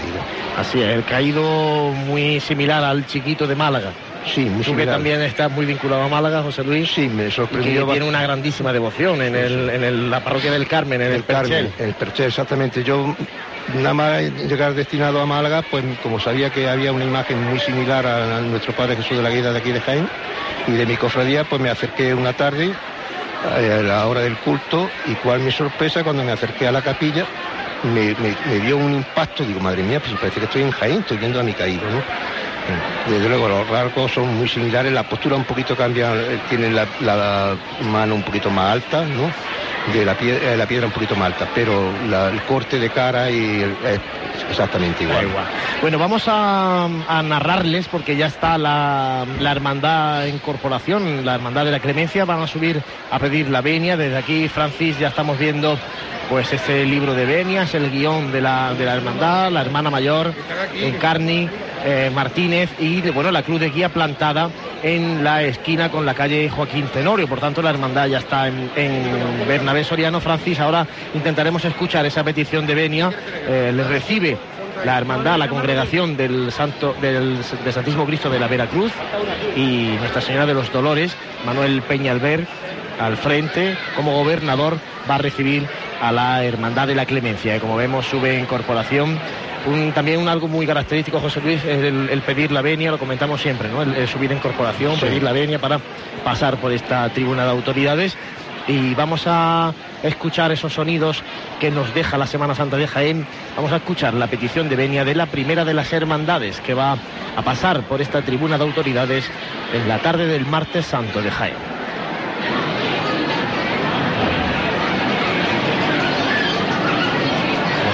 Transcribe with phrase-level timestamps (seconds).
[0.00, 0.20] caído.
[0.58, 3.92] Así es, el caído muy similar al chiquito de Málaga.
[4.26, 4.94] Sí, muy Tú que similar.
[4.96, 6.90] también estás muy vinculado a Málaga, José Luis.
[6.90, 10.50] Sí, me y que sorprendió tiene una grandísima devoción en, el- en el- la parroquia
[10.50, 11.86] del Carmen, en el, el Carmen, Perchel.
[11.88, 12.82] el Perchel, exactamente.
[12.82, 13.16] Yo,
[13.74, 18.04] nada más llegar destinado a Málaga, pues como sabía que había una imagen muy similar
[18.06, 20.08] a, a nuestro Padre Jesús de la Guida de aquí de Jaén
[20.66, 22.72] y de mi cofradía, pues me acerqué una tarde
[23.60, 26.82] eh, a la hora del culto y cuál mi sorpresa cuando me acerqué a la
[26.82, 27.24] capilla
[27.82, 28.14] me,
[28.60, 31.42] dio un impacto, digo, madre mía, pues parece que estoy en Jaén, estoy viendo a
[31.42, 32.02] mi caído, ¿no?
[33.08, 37.56] Desde luego los rasgos son muy similares, la postura un poquito cambia, eh, tiene la,
[37.82, 39.30] mano un poquito más alta, ¿no?
[39.92, 41.92] De la, pie- eh, la piedra un poquito más alta, pero
[42.30, 44.00] el corte de cara y es
[44.50, 45.28] exactamente igual.
[45.80, 46.88] Bueno, vamos a,
[47.22, 52.24] narrarles porque ya está la, la hermandad en corporación, la hermandad de la Clemencia.
[52.24, 53.96] Van a subir a pedir la venia.
[53.96, 55.78] Desde aquí, Francis, ya estamos viendo
[56.28, 60.32] pues ese libro de venias, el guion de la, de la hermandad, la hermana mayor,
[60.74, 61.48] Encarni,
[61.84, 64.50] eh, Martínez y bueno, la cruz de guía plantada
[64.82, 67.28] en la esquina con la calle Joaquín Tenorio.
[67.28, 70.20] Por tanto, la hermandad ya está en, en Bernabé Soriano.
[70.20, 73.10] Francis, ahora intentaremos escuchar esa petición de venia.
[73.48, 74.36] Eh, le recibe
[74.84, 78.92] la hermandad, la congregación del Santo del Santísimo Cristo de la Veracruz
[79.56, 82.46] y Nuestra Señora de los Dolores, Manuel Peñalver,
[83.00, 85.66] al frente como gobernador va a recibir
[86.00, 87.56] a la hermandad de la Clemencia.
[87.56, 89.18] Y como vemos sube en corporación.
[89.66, 92.98] Un- también un algo muy característico, José Luis, es el, el pedir la venia, lo
[92.98, 93.82] comentamos siempre, ¿no?
[93.82, 95.00] El, el subir en corporación, Sí.
[95.06, 95.80] pedir la venia para
[96.24, 98.16] pasar por esta tribuna de autoridades.
[98.68, 101.22] Y vamos a escuchar esos sonidos
[101.60, 103.26] que nos deja la Semana Santa de Jaén.
[103.56, 106.96] Vamos a escuchar la petición de venia de la primera de las hermandades que va
[107.36, 109.24] a pasar por esta tribuna de autoridades
[109.72, 111.75] en la tarde del martes santo de Jaén.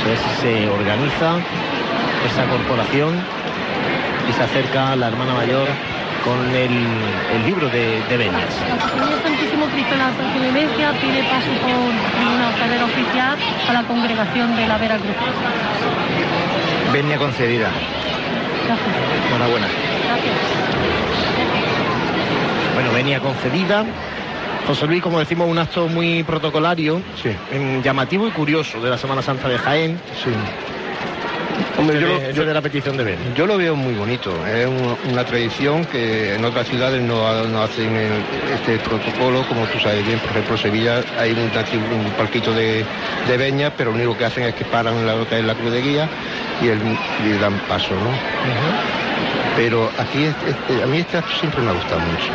[0.03, 1.37] A ver si se organiza
[2.27, 3.15] esa corporación
[4.29, 5.69] y se acerca la hermana mayor
[6.25, 6.87] con el,
[7.35, 8.55] el libro de, de venias.
[8.71, 13.37] El Santísimo Cristo de la Clemencia pide paso por tribuna carrera oficial
[13.69, 15.17] a la congregación de la Veracruz.
[16.93, 17.71] Venia concedida.
[18.67, 18.89] Gracias.
[19.29, 19.67] Enhorabuena.
[20.07, 20.35] Gracias.
[22.75, 23.85] Bueno, venía concedida.
[24.67, 27.31] José Luis, como decimos, un acto muy protocolario, Sí.
[27.83, 30.01] llamativo y curioso de la Semana Santa de Jaén.
[30.23, 30.31] Sí.
[31.79, 33.19] Hombre, yo, de- ese yo- de la petición de Ben.
[33.35, 34.31] yo lo veo muy bonito.
[34.47, 38.25] Es un- una tradición que en otras ciudades no, ha- no hacen el-
[38.55, 40.19] este protocolo, como tú sabes bien.
[40.21, 41.41] Por ejemplo, en Sevilla hay un,
[41.93, 42.85] un palquito de,
[43.27, 46.09] de veñas, pero lo único que hacen es que paran la, la cruz de guía
[46.63, 46.81] y, el,
[47.25, 48.11] y dan paso, ¿no?
[49.55, 52.33] Pero aquí este- a mí este acto siempre me ha gustado mucho.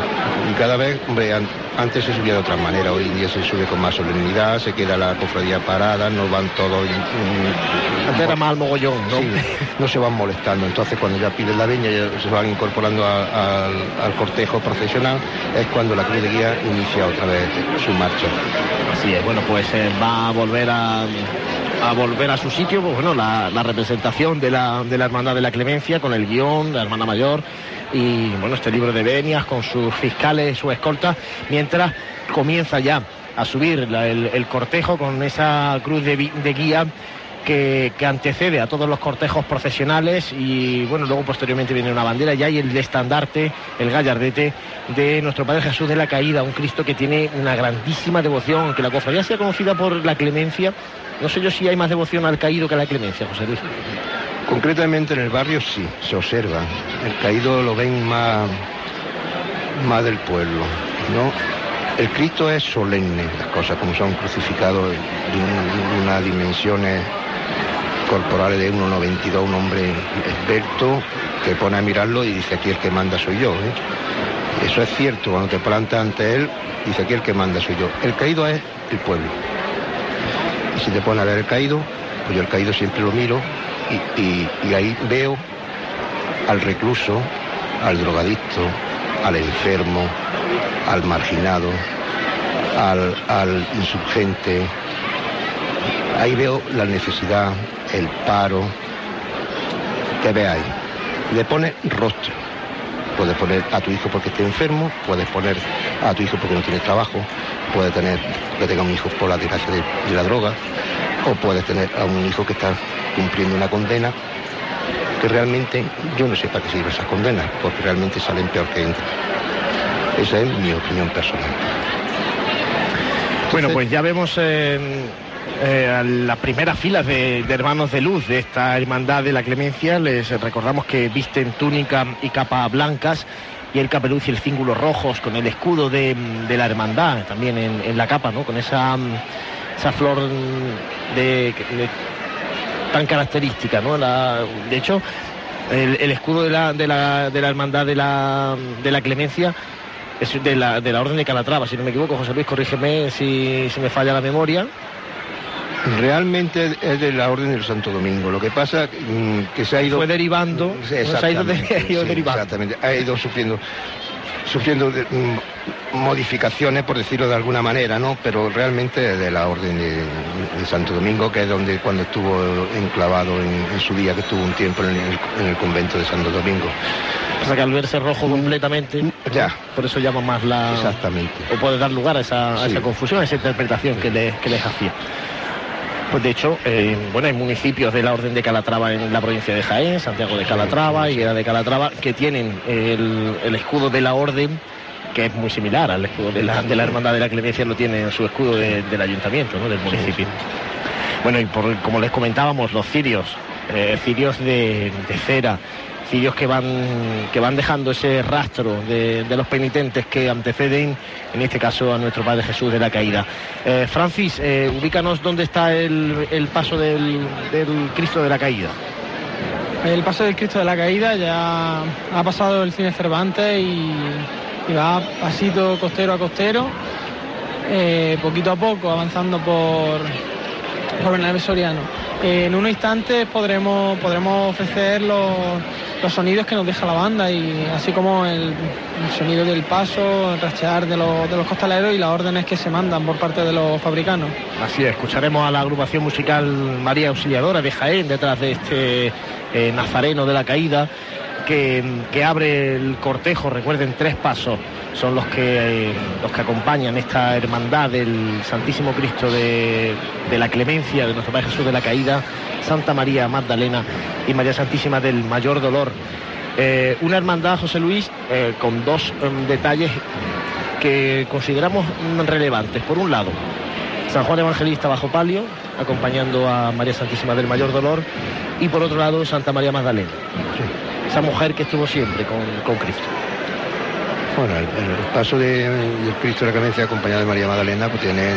[0.48, 3.42] Y cada vez, hombre, an- antes se subía de otra manera, hoy en día se
[3.42, 6.88] sube con más solemnidad, se queda la cofradía parada, no van todos...
[8.06, 9.18] Antes era más al mogollón, ¿no?
[9.18, 9.32] Sí,
[9.78, 10.64] no se van molestando.
[10.66, 15.20] Entonces, cuando ya piden la veña, ya se van incorporando a- al, al cortejo procesional,
[15.56, 17.50] es cuando la cruz de guía inicia otra vez
[17.84, 18.28] su marcha.
[18.92, 21.06] Así es, bueno, pues eh, va a volver a,
[21.82, 25.40] a volver a su sitio, pues bueno, la, representación de la, de la Hermandad de
[25.40, 27.42] la Clemencia con el guion, la Hermana Mayor
[27.92, 31.16] y bueno, este libro de venias con sus fiscales, su escolta,
[31.48, 31.92] mientras
[32.32, 33.02] comienza ya
[33.36, 36.86] a subir el, el cortejo con esa cruz de, de guía
[37.44, 42.34] que, que antecede a todos los cortejos profesionales y bueno, luego posteriormente viene una bandera
[42.34, 44.52] y hay el estandarte, el gallardete
[44.96, 48.82] de nuestro Padre Jesús de la Caída, un Cristo que tiene una grandísima devoción, aunque
[48.82, 50.72] la cofradía sea conocida por la clemencia,
[51.20, 53.58] no sé yo si hay más devoción al caído que a la clemencia, José Luis.
[54.48, 56.62] Concretamente en el barrio sí, se observa.
[57.04, 58.48] El caído lo ven más,
[59.86, 60.64] más del pueblo,
[61.14, 61.32] ¿no?
[61.98, 64.96] El Cristo es solemne, las cosas como son crucificados de,
[65.38, 67.02] un- de unas dimensiones
[68.08, 71.02] corporales de 1,92, un hombre experto
[71.44, 73.52] que pone a mirarlo y dice aquí el que manda soy yo.
[73.52, 74.66] ¿eh?
[74.66, 76.50] Eso es cierto, cuando te plantas ante él,
[76.84, 77.88] dice aquí el que manda soy yo.
[78.02, 78.60] El caído es
[78.90, 79.28] el pueblo.
[80.76, 81.80] Y si te pones a ver el caído,
[82.24, 83.40] pues yo el caído siempre lo miro
[84.16, 85.36] y, ahí veo
[86.48, 87.20] al recluso,
[87.84, 88.62] al drogadicto,
[89.24, 90.02] al enfermo,
[90.88, 91.70] al marginado,
[92.76, 94.66] al insurgente.
[96.18, 97.52] Ahí veo la necesidad,
[97.92, 98.62] el paro.
[100.22, 100.64] ¿Qué veáis?
[101.34, 102.32] Le pone rostro.
[103.16, 105.56] Puedes poner a tu hijo porque esté enfermo, puedes poner
[106.04, 107.18] a tu hijo porque no tiene trabajo,
[107.74, 108.18] puedes tener
[108.58, 110.52] que tenga un hijo por la desgracia de, de la droga,
[111.26, 112.74] o puedes tener a un hijo que está
[113.16, 114.12] cumpliendo una condena
[115.20, 115.84] que realmente
[116.16, 119.06] yo no sé para qué sirve esas condenas, porque realmente salen peor que entran.
[120.16, 121.50] Esa es mi opinión personal.
[123.52, 124.78] Bueno, pues ya vemos eh,
[125.62, 129.98] eh, a las primeras filas de, hermanos de luz de esta hermandad de la clemencia.
[129.98, 133.26] Les recordamos que visten túnica y capa blancas
[133.74, 136.14] y el capeluz y el cíngulo rojos con el escudo de,
[136.48, 138.44] de la hermandad también en, en la capa, ¿no?
[138.44, 139.14] Con esa, mm,
[139.78, 140.20] esa flor
[141.14, 141.54] de,
[142.92, 143.98] tan característica, ¿no?
[143.98, 145.02] La- de hecho,
[145.70, 149.54] el, el escudo de la, de la, de la hermandad de la, de la clemencia
[150.20, 153.10] es de la, de la orden de Calatrava, si no me equivoco, José Luis, corrígeme
[153.10, 154.66] si, si me falla la memoria.
[155.84, 158.30] Realmente es de la Orden del Santo Domingo.
[158.30, 159.96] Lo que pasa mm, que se ha ido...
[159.98, 162.42] Fue derivando, se ha ido, de- exactamente, ha ido sí, derivando.
[162.42, 163.58] Exactamente, ha ido sufriendo,
[164.44, 165.38] sufriendo de- mm,
[165.92, 168.18] modificaciones, por decirlo de alguna manera, ¿no?
[168.22, 170.04] Pero realmente es de la Orden de,
[170.58, 174.42] de Santo Domingo, que es donde cuando estuvo enclavado en, en su día, que estuvo
[174.42, 176.70] un tiempo en el, en el convento de Santo Domingo.
[177.40, 179.02] Pasa que al verse rojo completamente,
[179.32, 179.54] Ya.
[179.74, 180.74] por eso llama más la...
[180.74, 181.30] Exactamente.
[181.50, 182.72] o puede dar lugar a esa, a Sí.
[182.72, 184.92] esa confusión, a esa interpretación que, le- que les hacía.
[186.10, 189.54] Pues de hecho, eh, bueno, hay municipios de la Orden de Calatrava en la provincia
[189.54, 194.14] de Jaén, Santiago de Calatrava, Higuera de Calatrava, que tienen el, el escudo de la
[194.14, 194.58] Orden,
[195.14, 197.74] que es muy similar al escudo de la, de la Hermandad de la Clemencia, lo
[197.74, 199.68] tiene en su escudo de- del ayuntamiento, ¿no?
[199.68, 200.26] del municipio.
[201.22, 203.26] Bueno, y por, como les comentábamos, los cirios,
[203.74, 205.58] eh, cirios de, de cera,
[206.10, 210.96] cirios que van, que van dejando ese rastro de, los penitentes que anteceden,
[211.34, 213.26] en este caso, a nuestro Padre Jesús de la Caída.
[213.64, 217.20] Eh, Francis, eh, ubícanos dónde está el, el paso del,
[217.52, 218.68] del Cristo de la Caída.
[219.84, 221.82] El paso del Cristo de la Caída ya
[222.14, 223.92] ha pasado el cine Cervantes y,
[224.68, 226.68] y va pasito costero a costero,
[227.70, 230.00] eh, poquito a poco, avanzando por,
[231.02, 231.80] por Bernabé Soriano.
[232.22, 235.30] Eh, en unos instantes podremos, podremos ofrecer los,
[236.02, 240.34] los sonidos que nos deja la banda, y así como el, el sonido del paso,
[240.34, 243.42] el rachear de los, de los costaleros y las órdenes que se mandan por parte
[243.44, 244.28] de los fabricanos.
[244.62, 249.12] Así es, escucharemos a la agrupación musical María Auxiliadora de Jaén detrás de este
[249.54, 250.88] eh, Nazareno de la Caída
[251.48, 254.58] que, abre el cortejo, recuerden, tres pasos
[254.92, 259.94] son los que, los que acompañan esta hermandad del Santísimo Cristo de,
[260.30, 262.22] de la Clemencia, de nuestro Padre Jesús de la Caída,
[262.62, 263.82] Santa María Magdalena
[264.26, 265.90] y María Santísima del Mayor Dolor.
[266.58, 269.90] Eh, una hermandad, José Luis, eh, con dos em, detalles
[270.80, 271.86] que consideramos
[272.26, 272.82] relevantes.
[272.82, 273.30] Por un lado,
[274.08, 275.44] San Juan Evangelista bajo palio,
[275.80, 278.02] acompañando a María Santísima del Mayor Dolor,
[278.60, 280.10] y por otro lado Santa María Magdalena,
[281.18, 283.02] esa mujer que estuvo siempre con, con Cristo.
[284.36, 284.66] Bueno, el,
[285.12, 288.34] paso de, del Cristo de la Clemencia acompañado de María Magdalena, pues tiene, eh,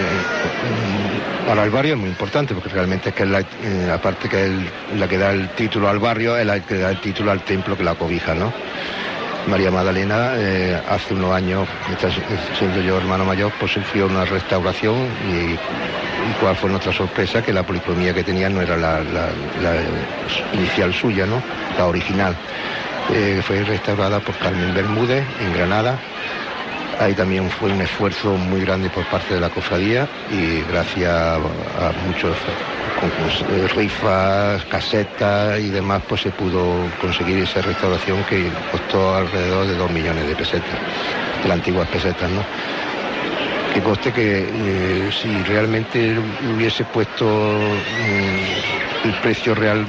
[1.45, 4.45] para el barrio es muy importante, porque realmente es que es la, eh, aparte que
[4.45, 4.51] es
[4.98, 7.78] la que da el título al barrio, es la que da el título al templo
[7.78, 8.51] que la cobija, ¿no?
[9.48, 11.68] María Magdalena eh, hace unos años,
[12.58, 17.52] siendo yo hermano mayor, pues sufrió una restauración y, y cuál fue nuestra sorpresa, que
[17.52, 19.02] la policromía que tenía no era la,
[20.54, 21.42] inicial suya, ¿no?
[21.78, 22.36] La original.
[23.14, 26.00] Eh, fue restaurada por Carmen Bermúdez en Granada.
[27.00, 31.92] Ahí también fue un esfuerzo muy grande por parte de la cofradía y gracias a
[32.06, 32.38] muchos
[33.01, 39.68] concursos, eh, rifas, casetas y demás, pues se pudo conseguir esa restauración que costó alrededor
[39.68, 40.80] de dos millones de pesetas,
[41.42, 42.45] de las antiguas pesetas, ¿no?
[43.73, 46.19] Que coste que eh, si realmente
[46.53, 49.88] hubiese puesto mm, el precio real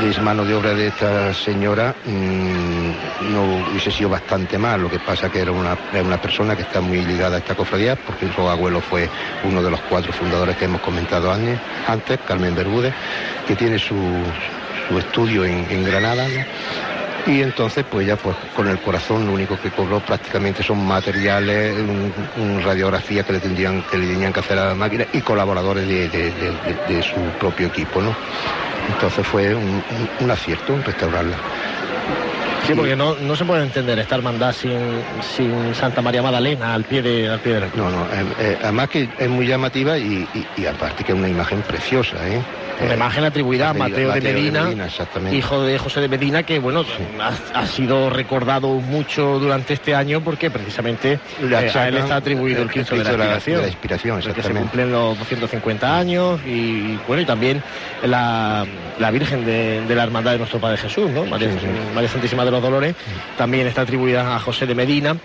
[0.00, 4.78] de mano de obra de esta señora, mm, no hubiese sido bastante más.
[4.78, 7.56] Lo que pasa que era una, era una persona que está muy ligada a esta
[7.56, 9.08] cofradía, porque su abuelo fue
[9.42, 12.94] uno de los cuatro fundadores que hemos comentado ane- antes, Carmen Bermúdez,
[13.48, 13.96] que tiene su,
[14.88, 16.28] su estudio en, Granada.
[17.26, 21.80] Y entonces, pues ya pues con el corazón lo único que cobró prácticamente son materiales,
[21.82, 25.20] un, un radiografía que le tendrían, que le tenían que hacer a la máquina y
[25.22, 28.16] colaboradores de, de- de- de- de su propio equipo, ¿no?
[28.88, 31.42] Entonces fue un, un- un acierto restaurarla.
[32.64, 36.84] Sí, porque no, no se puede entender esta hermandad sin, sin Santa María Magdalena al
[36.84, 37.82] pie de, al pie de la cruz.
[37.84, 41.18] No, no, eh, eh, además que es muy llamativa y, y- y aparte que es
[41.18, 42.44] una imagen preciosa, ¿eh?
[42.84, 44.60] Una imagen atribuida a Mateo, de Medina,
[45.32, 46.84] hijo de José de Medina, que bueno,
[47.20, 52.62] ha, ha sido recordado mucho durante este año porque precisamente eh, a él está atribuido
[52.62, 53.56] el Cristo de la Inspiración.
[53.56, 57.62] de la Inspiración, porque se cumplen los 250 años y bueno, y también
[58.04, 58.66] la,
[58.98, 61.24] la Virgen de, de la Hermandad de nuestro Padre Jesús, ¿no?
[61.24, 61.66] María, Sí, sí.
[61.94, 62.94] María Santísima de los Dolores,
[63.38, 65.16] también está atribuida a José de Medina.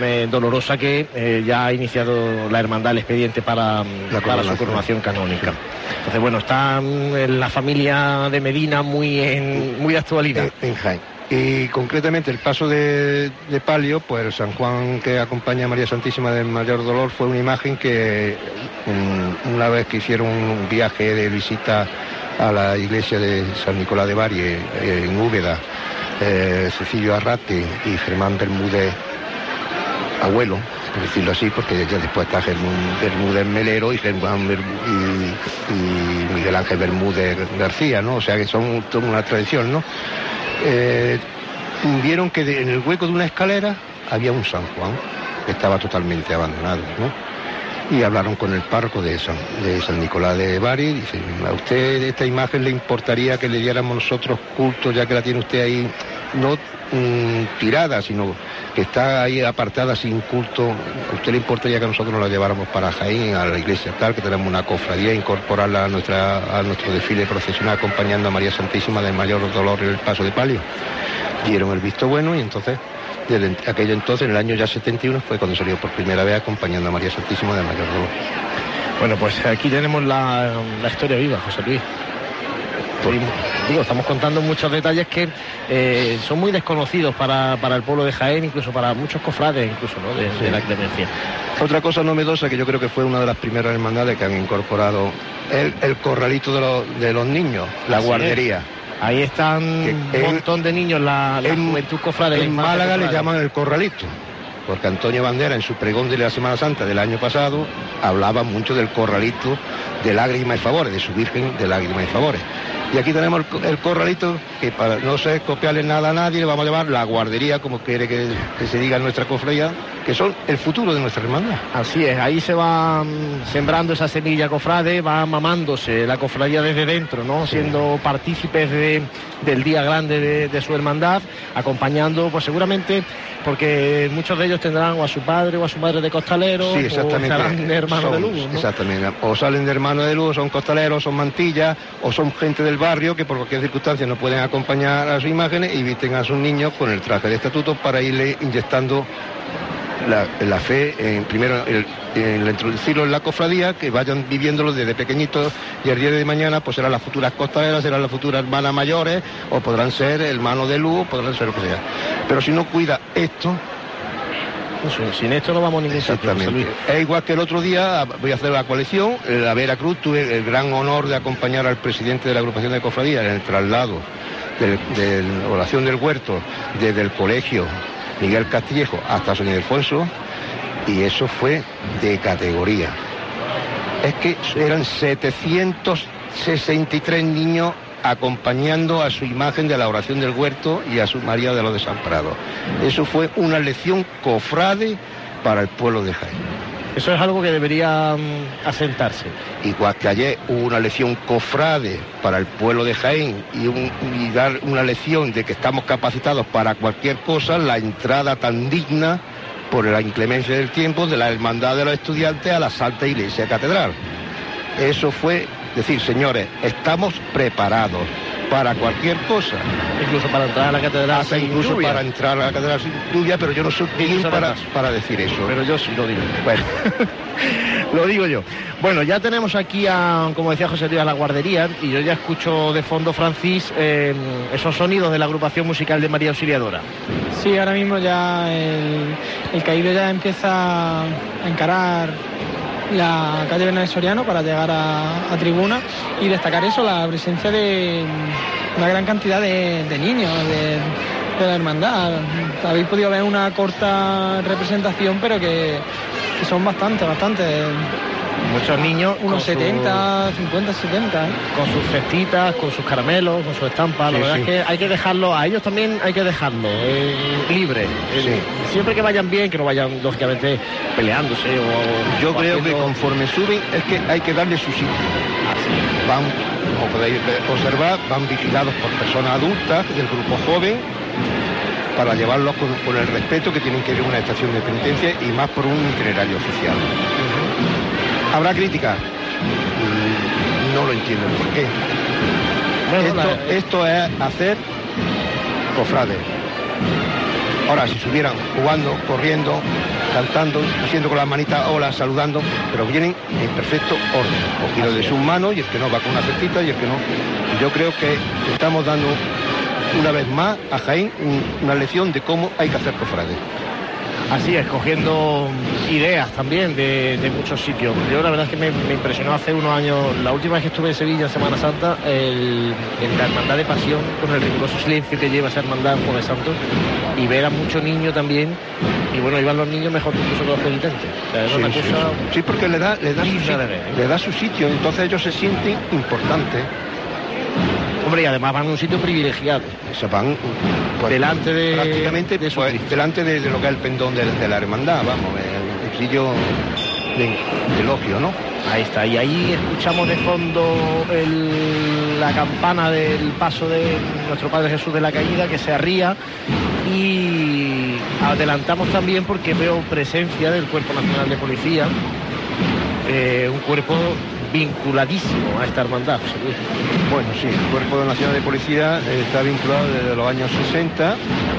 [0.00, 4.56] Eh, dolorosa que eh, ya ha iniciado la hermandad el expediente para, La para su
[4.56, 5.00] coronación.
[5.00, 5.52] canónica.
[5.98, 10.50] Entonces, bueno, está mm, en la familia de Medina muy en muy de actualidad.
[10.62, 11.00] en, en Jaén.
[11.30, 16.30] Y concretamente el paso de, de palio, pues San Juan que acompaña a María Santísima
[16.30, 18.36] del Mayor Dolor fue una imagen que
[18.86, 21.86] mm, una vez que hicieron un viaje de visita
[22.38, 25.56] a la iglesia de San Nicolás de Bari eh, en Úbeda,
[26.20, 28.92] eh, Cecilio Arrate y Germán Bermúdez,
[30.24, 30.58] abuelo,
[30.92, 36.78] por decirlo así, porque ya después está Germán Bermúdez Melero y, y, y Miguel Ángel
[36.78, 38.16] Bermúdez García, ¿no?
[38.16, 39.82] O sea que son toda una tradición, ¿no?
[40.64, 41.18] Eh,
[42.02, 43.76] vieron que en el hueco de una escalera
[44.10, 44.92] había un San Juan
[45.46, 47.33] que estaba totalmente abandonado, ¿no?
[47.90, 51.52] Y hablaron con el párroco de San, de San Nicolás de Bari y dicen, a
[51.52, 55.62] usted esta imagen le importaría que le diéramos nosotros culto, ya que la tiene usted
[55.62, 55.90] ahí,
[56.32, 58.34] no mm, tirada, sino
[58.74, 60.72] que está ahí apartada sin culto,
[61.12, 64.14] ¿a usted le importaría que nosotros nos la lleváramos para Jaén, a la iglesia tal,
[64.14, 69.02] que tenemos una cofradía, incorporarla a, nuestra, a nuestro desfile procesional acompañando a María Santísima
[69.02, 70.60] del Mayor Dolor en el Paso de Palio?
[71.46, 72.78] Dieron el visto bueno y entonces,
[73.28, 76.88] desde aquello entonces, en el año ya 71, fue cuando salió por primera vez acompañando
[76.88, 78.08] a María Santísima del Mayor Dolor.
[79.00, 80.52] Bueno, pues aquí tenemos la,
[80.82, 81.80] la historia viva, José Luis.
[83.02, 83.16] Pues,
[83.68, 85.28] digo, estamos contando muchos detalles que
[85.68, 89.96] eh, son muy desconocidos para, para el pueblo de Jaén, incluso para muchos cofrades, incluso,
[90.00, 90.14] ¿no?
[90.14, 91.06] De, de la clemencia.
[91.60, 94.34] Otra cosa novedosa que yo creo que fue una de las primeras hermandades que han
[94.40, 95.10] incorporado
[95.52, 98.62] el, el corralito de, los- de los niños, la Así guardería.
[99.04, 102.38] Ahí están un montón de niños, la, la en- juventud cofrade.
[102.38, 104.06] la En infancia Málaga le llaman el corralito,
[104.66, 107.66] porque Antonio Bandera en su pregón de la Semana Santa del año pasado
[108.02, 109.58] hablaba mucho del corralito
[110.04, 112.40] de lágrimas y favores, de su Virgen de lágrimas y favores.
[112.92, 116.38] Y aquí tenemos el, co- el corralito que para no ser copiarle nada a nadie
[116.38, 119.72] le vamos a llamar la guardería, como quiere que, que se diga en nuestra cofradía,
[120.06, 121.56] que son el futuro de nuestra hermandad.
[121.74, 123.02] Así es, ahí se va
[123.52, 127.46] sembrando esa semilla cofrade, va mamándose la cofradía desde dentro, ¿no?
[127.46, 129.02] Siendo partícipes de-
[129.44, 131.20] del día grande de, de su hermandad,
[131.54, 133.02] acompañando, pues seguramente,
[133.44, 136.72] porque muchos de ellos tendrán o a su padre o a su madre de costalero,
[136.74, 138.54] Sí, o serán hermanos de luz, ¿no?
[138.54, 139.12] Exactamente.
[139.22, 143.14] O salen de hermanos de luz, son costaleros, son mantillas, o son gente del barrio
[143.14, 146.72] que por cualquier circunstancia no pueden acompañar a sus imágenes y visten a sus niños
[146.78, 149.04] con el traje de estatuto para irle inyectando
[150.40, 151.86] la, fe, en, primero el-
[152.48, 155.52] introducirlo en la cofradía, que vayan viviéndolo desde pequeñitos
[155.84, 159.22] y el día de mañana pues serán las futuras costaleras, serán las futuras hermanas mayores,
[159.50, 161.78] o podrán ser hermanos de luz, podrán ser lo que sea.
[162.28, 163.56] Pero si no cuida esto,
[165.18, 166.52] Sin esto no vamos a ningún sitio, Exactamente.
[166.52, 166.66] Luis.
[166.88, 170.36] Es igual que el otro día, voy a hacer la coalición, en la Veracruz tuve
[170.36, 174.00] el gran honor de acompañar al presidente de la agrupación de cofradías en el traslado
[174.58, 176.40] de la oración del huerto
[176.80, 177.66] desde el colegio
[178.20, 180.06] Miguel Castillejo hasta San Ildefonso
[180.86, 181.62] y eso fue
[182.00, 182.90] de categoría.
[184.04, 190.98] Es que eran 763 niños acompañando a su imagen de la oración del huerto y
[191.00, 192.34] a su María de los Desamparados.
[192.82, 194.96] Eso fue una lección cofrade
[195.42, 196.64] para el pueblo de Jaén.
[196.96, 199.24] Eso es algo que debería mm, asentarse.
[199.64, 203.90] Igual que ayer hubo una lección cofrade para el pueblo de Jaén y, un-
[204.22, 209.18] y dar una lección de que estamos capacitados para cualquier cosa, la entrada tan digna
[209.72, 213.46] por la inclemencia del tiempo de la hermandad de los estudiantes a la Santa Iglesia
[213.48, 213.92] Catedral.
[214.78, 218.02] Eso fue decir, señores, estamos preparados
[218.50, 219.56] para cualquier cosa,
[220.02, 221.88] Incluso para entrar a la catedral hasta sin incluso lluvia.
[221.88, 225.44] para entrar a la catedral sin lluvia, pero yo no soy quien para, decir eso.
[225.46, 226.20] Pero yo sí lo digo.
[226.44, 226.62] Bueno,
[227.94, 228.42] Lo digo yo.
[228.82, 232.14] Bueno, ya tenemos aquí, a, como decía José Luis, a la guardería y yo ya
[232.14, 234.12] escucho de fondo, Francis, eh,
[234.52, 236.80] esos sonidos de la agrupación musical de María Auxiliadora.
[237.42, 239.14] Sí, ahora mismo ya el,
[239.52, 242.10] el caído ya empieza a encarar
[242.92, 245.80] la calle Bernabé Soriano para llegar a, tribuna
[246.20, 248.04] y destacar eso, la presencia de
[248.76, 250.78] una gran cantidad de, niños de,
[251.40, 252.12] de la hermandad.
[252.64, 255.78] Habéis podido ver una corta representación, pero que,
[256.38, 257.42] que son bastante, bastante.
[258.52, 261.28] Muchos niños Unos su- 70, 50, 70.
[261.28, 261.32] ¿eh?
[261.56, 264.08] con sus cestitas, con sus caramelos, con sus estampas.
[264.08, 264.40] Sí, la verdad sí.
[264.42, 267.16] es que hay que dejarlo, a ellos también hay que dejarlo eh,
[267.48, 267.84] libre.
[267.84, 268.40] Eh, Sí.
[268.72, 270.58] Siempre que vayan bien, que no vayan, lógicamente,
[270.96, 272.20] peleándose o.
[272.20, 274.88] yo o creo que conforme suben es que hay que darle su sitio.
[276.08, 276.22] van,
[276.78, 277.18] como podéis
[277.50, 280.76] observar, van vigilados por personas adultas del grupo joven
[281.96, 285.14] para llevarlos con, con el respeto que tienen que ir a una estación de penitencia
[285.20, 286.74] y más por un itinerario oficial.
[288.34, 288.96] ¿Habrá crítica?
[289.78, 291.68] Mm, No lo entiendo por qué.
[292.90, 293.14] Bueno, Esto,
[293.46, 294.58] la- esto es hacer
[295.76, 296.18] cofrades.
[297.68, 299.62] Ahora, si estuvieran jugando, corriendo,
[300.12, 305.18] cantando, haciendo con las manitas hola, saludando, pero vienen en perfecto orden, cogido de sus
[305.18, 306.98] manos y el que no va con una cestita y el que no.
[307.60, 308.18] Yo creo que
[308.52, 309.06] estamos dando
[309.98, 313.36] una vez más a Jaén un- una lección de cómo hay que hacer cofrades.
[314.30, 315.48] Así es, cogiendo
[315.90, 317.94] ideas también de, de muchos sitios.
[318.10, 320.68] Yo la verdad es que me, me impresionó hace unos años, la última vez que
[320.68, 325.18] estuve en Sevilla Semana Santa, el, en la hermandad de pasión, con el riguroso silencio
[325.20, 326.52] que lleva esa hermandad en Jueves Santo,
[327.16, 328.48] y ver a muchos niños también,
[329.14, 331.10] y bueno, iban los niños mejor que incluso que los penitentes.
[331.28, 332.08] O sea, era Sí, una sí, cosa...
[332.08, 332.14] sí.
[332.34, 333.82] Sí, porque le da, le, da su ¿eh?
[333.96, 336.64] le da su sitio, entonces ellos se sienten importantes.
[338.14, 339.64] Hombre, y además van a un sitio privilegiado.
[339.98, 340.36] Se van
[341.00, 344.24] pues, Delante de- prácticamente de pues, delante de, de lo que es el pendón de,
[344.24, 346.30] de la hermandad, vamos, el, sitio
[347.18, 348.32] de, de elogio, ¿no?
[348.72, 353.82] Ahí está, y ahí escuchamos de fondo el- la campana del paso de
[354.28, 356.14] nuestro Padre Jesús de la Caída que se arría
[356.94, 361.86] y adelantamos también porque veo presencia del Cuerpo Nacional de Policía,
[363.08, 363.96] eh, un cuerpo
[364.54, 366.20] vinculadísimo a esta hermandad.
[367.10, 371.16] Bueno, sí, el Cuerpo Nacional de Policía está vinculado desde los años 60,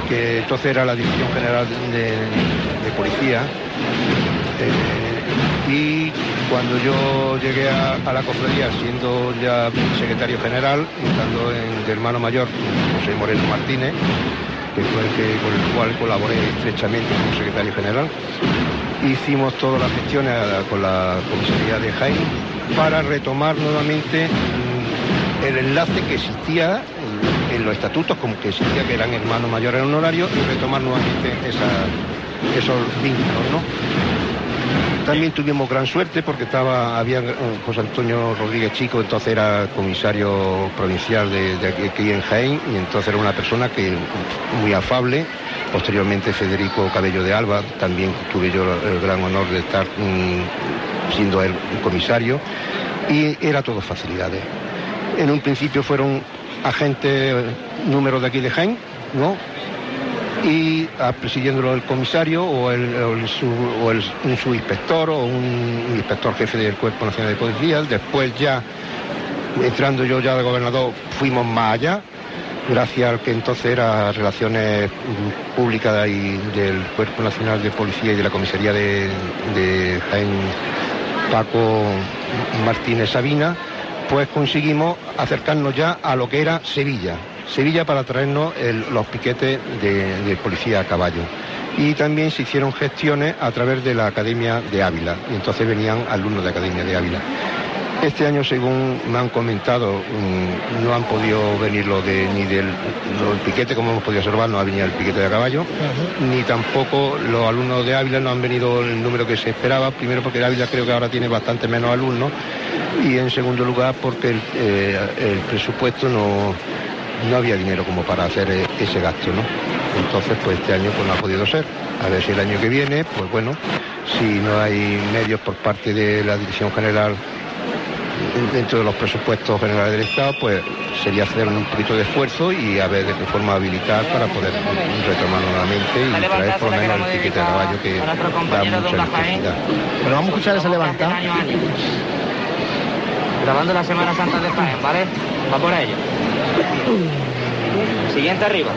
[0.07, 3.41] que entonces era la Dirección General de, Policía.
[4.61, 6.11] Eh, y
[6.49, 12.19] cuando yo llegué a, a la cofradía, siendo ya secretario general, estando en, de hermano
[12.19, 12.47] mayor
[12.99, 13.91] José Moreno Martínez,
[14.73, 18.07] que fue el que, con el cual colaboré estrechamente como secretario general,
[19.03, 20.33] hicimos todas las gestiones
[20.69, 24.27] con la comisaría de Jaén para retomar nuevamente
[25.45, 26.81] el enlace que existía
[27.53, 31.33] en, los estatutos, como que existía que eran hermanos mayores honorarios, y retomar nuevamente
[32.57, 33.63] esos vínculos.
[35.05, 40.71] También tuvimos gran suerte porque estaba, había eh, José Antonio Rodríguez Chico, entonces era comisario
[40.75, 41.57] provincial de,
[41.91, 43.93] aquí en Jaén, y entonces era una persona que
[44.61, 45.25] muy afable.
[45.71, 51.41] Posteriormente Federico Cabello de Alba, también tuve yo el gran honor de estar mm, siendo
[51.43, 52.39] él un comisario,
[53.09, 54.41] y era todo facilidades.
[55.17, 56.21] En un principio fueron
[56.63, 57.43] agentes eh,
[57.87, 58.77] números de aquí de Jaén,
[59.13, 59.35] ¿no?
[60.43, 66.57] y ah, presidiéndolo el comisario o el, sub- o un subinspector o un inspector jefe
[66.59, 67.81] del Cuerpo Nacional de Policía.
[67.81, 68.61] Después ya,
[69.63, 72.01] entrando yo ya de gobernador, fuimos más allá,
[72.69, 78.15] gracias al que entonces era Relaciones mm, Públicas ahí del Cuerpo Nacional de Policía y
[78.15, 79.09] de la Comisaría de,
[79.55, 80.29] de Jaén,
[81.31, 81.83] Paco
[82.65, 83.55] Martínez Sabina,
[84.09, 87.15] pues conseguimos acercarnos ya a lo que era Sevilla.
[87.47, 88.53] Sevilla para traernos
[88.91, 91.21] los piquetes de, de policía a caballo.
[91.77, 95.15] Y también se hicieron gestiones a través de la Academia de Ávila.
[95.31, 97.19] Y entonces venían alumnos de Academia de Ávila.
[98.05, 102.67] Este año, según me han comentado, mm, no han podido venir lo de, ni del
[103.19, 105.65] lo del piquete, como hemos podido observar, no ha venido el piquete de caballo,
[106.19, 110.21] ni tampoco los alumnos de Ávila no han venido el número que se esperaba, primero
[110.21, 112.31] porque Ávila creo que ahora tiene bastante menos alumnos,
[113.03, 116.53] y en segundo lugar porque el, eh, el presupuesto no,
[117.27, 119.41] no había dinero como para hacer eh, ese gasto, ¿no?
[119.97, 121.65] Entonces, pues este año pues no ha podido ser.
[122.05, 123.57] A ver si el año que viene, pues bueno,
[124.05, 127.15] si no hay medios por parte de la Dirección General
[128.51, 130.61] dentro de los presupuestos generales del Estado, pues
[131.03, 134.51] sería hacer un poquito de esfuerzo y a ver de qué forma habilitar para poder
[135.07, 138.05] retomar nuevamente y traer por lo menos el piquete de caballo que da
[138.63, 139.55] mucha necesidad.
[140.01, 141.17] Bueno, vamos a escuchar ese levanta.
[141.17, 141.57] Año a año.
[143.43, 145.05] Grabando la Semana Santa de Jaén, ¿vale?
[145.53, 145.95] Va por ello.
[148.13, 148.71] Siguiente arriba.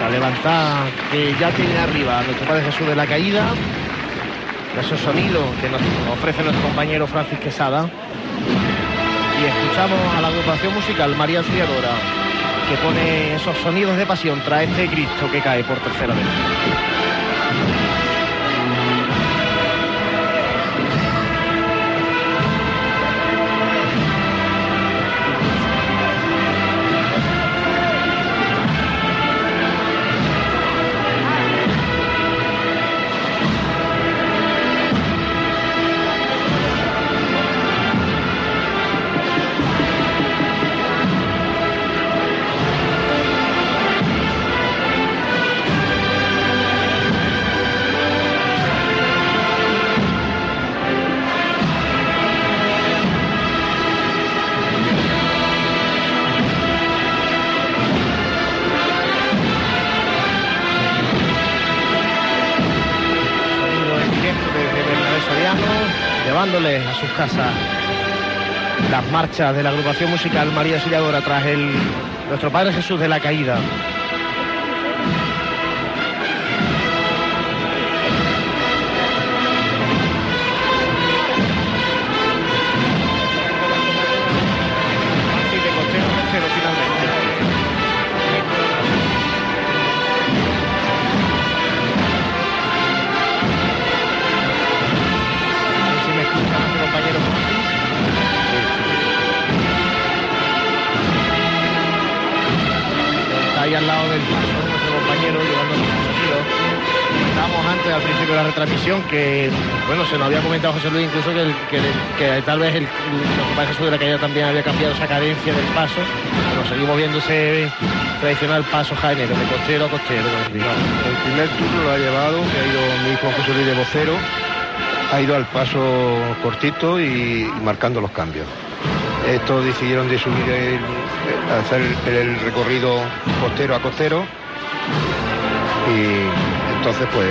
[0.00, 3.54] La levantada que ya tiene arriba nuestro Padre Jesús de la Caída.
[4.78, 5.80] Esos sonidos que nos
[6.12, 7.88] ofrece nuestro compañero Francis Quesada.
[9.40, 11.90] Y escuchamos a la agrupación musical María Auxiliadora
[12.68, 16.24] que pone esos sonidos de pasión tras este Cristo que cae por tercera vez.
[68.90, 71.72] Las marchas de la agrupación musical María Auxiliadora tras el
[72.28, 73.56] nuestro Padre Jesús de la Caída.
[108.64, 109.50] Retransmisión, que,
[109.86, 111.78] bueno, se nos había comentado José Luis incluso que,
[112.18, 116.00] que, tal vez el, el de la Caída también había cambiado esa cadencia del paso.
[116.50, 117.70] Pero seguimos viendo ese
[118.20, 120.22] tradicional paso jaenero, de costero a costero.
[120.46, 124.12] El primer turno lo ha llevado, que ha ido mi José Luis de vocero,
[125.12, 128.46] ha ido al paso cortito y marcando los cambios.
[129.28, 130.80] Estos decidieron de subir el,
[131.58, 133.00] hacer el recorrido
[133.40, 134.24] costero a costero
[135.88, 137.28] y entonces pues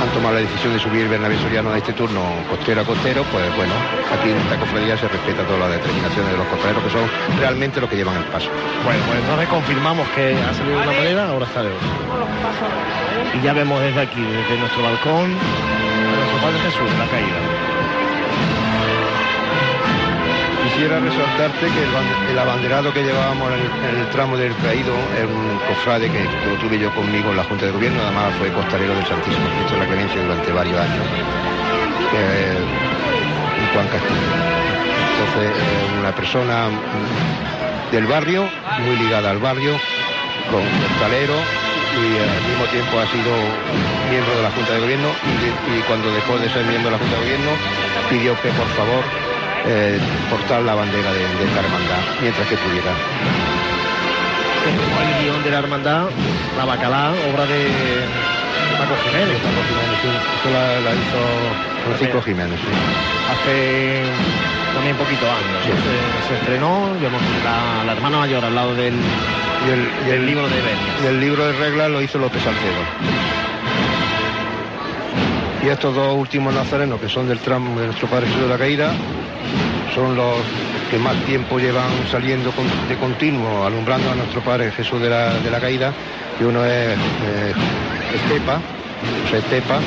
[0.00, 2.20] han tomado la decisión de subir Bernabé Soriano de este turno
[2.50, 3.72] costero a costero, pues bueno,
[4.12, 7.04] aquí en esta cofradía se respeta todas las determinaciones de los costaleros que son
[7.38, 8.48] realmente los que llevan el paso.
[8.84, 11.62] Bueno, pues entonces confirmamos que ha salido una manera, ahora está.
[13.34, 17.75] Y ya vemos desde aquí, desde nuestro balcón, a nuestro Padre Jesús, la caída.
[20.76, 25.24] Quisiera resaltarte que el, ban- el abanderado que llevábamos en el, tramo del caído es
[25.24, 28.94] un cofrade que lo tuve yo conmigo en la Junta de Gobierno, además fue costalero
[28.94, 31.06] del Santísimo Cristo de la Clemencia durante varios años,
[33.72, 34.20] Juan Castillo.
[35.12, 36.68] Entonces, es una persona
[37.90, 38.46] del barrio,
[38.84, 39.80] muy ligada al barrio,
[40.50, 40.60] con
[40.90, 41.40] costalero
[41.96, 43.32] y al mismo tiempo ha sido
[44.10, 45.08] miembro de la Junta de Gobierno
[45.74, 47.52] y cuando dejó de ser miembro de la Junta de Gobierno
[48.10, 49.04] pidió que por favor
[49.66, 49.98] eh,
[50.30, 52.92] portar la bandera de, de esta hermandad mientras que pudiera.
[54.66, 56.06] El guion de la hermandad,
[56.56, 57.68] la bacalá, obra de
[58.78, 59.38] Paco Jiménez.
[59.38, 61.20] Paco Jiménez, sí, esto la, la hizo
[61.84, 62.58] Francisco Jiménez.
[62.60, 62.72] sí.
[63.30, 64.02] Hace
[64.74, 65.62] también poquito años.
[65.64, 65.70] Sí.
[65.70, 70.14] Se, se estrenó, vemos la, la hermana mayor al lado del, Y el, y del
[70.20, 71.02] el libro de Benias.
[71.02, 72.82] Y el libro de reglas lo hizo López Salcedo.
[75.66, 78.56] Y estos dos últimos nazarenos, que son del tramo de nuestro Padre Jesús de la
[78.56, 78.92] Caída,
[79.96, 80.36] son los
[80.92, 82.52] que más tiempo llevan saliendo
[82.88, 85.92] de continuo, alumbrando a nuestro Padre Jesús de la, de la Caída,
[86.38, 87.52] y uno es eh,
[88.14, 88.60] Estepa,
[89.24, 89.80] José Estepa,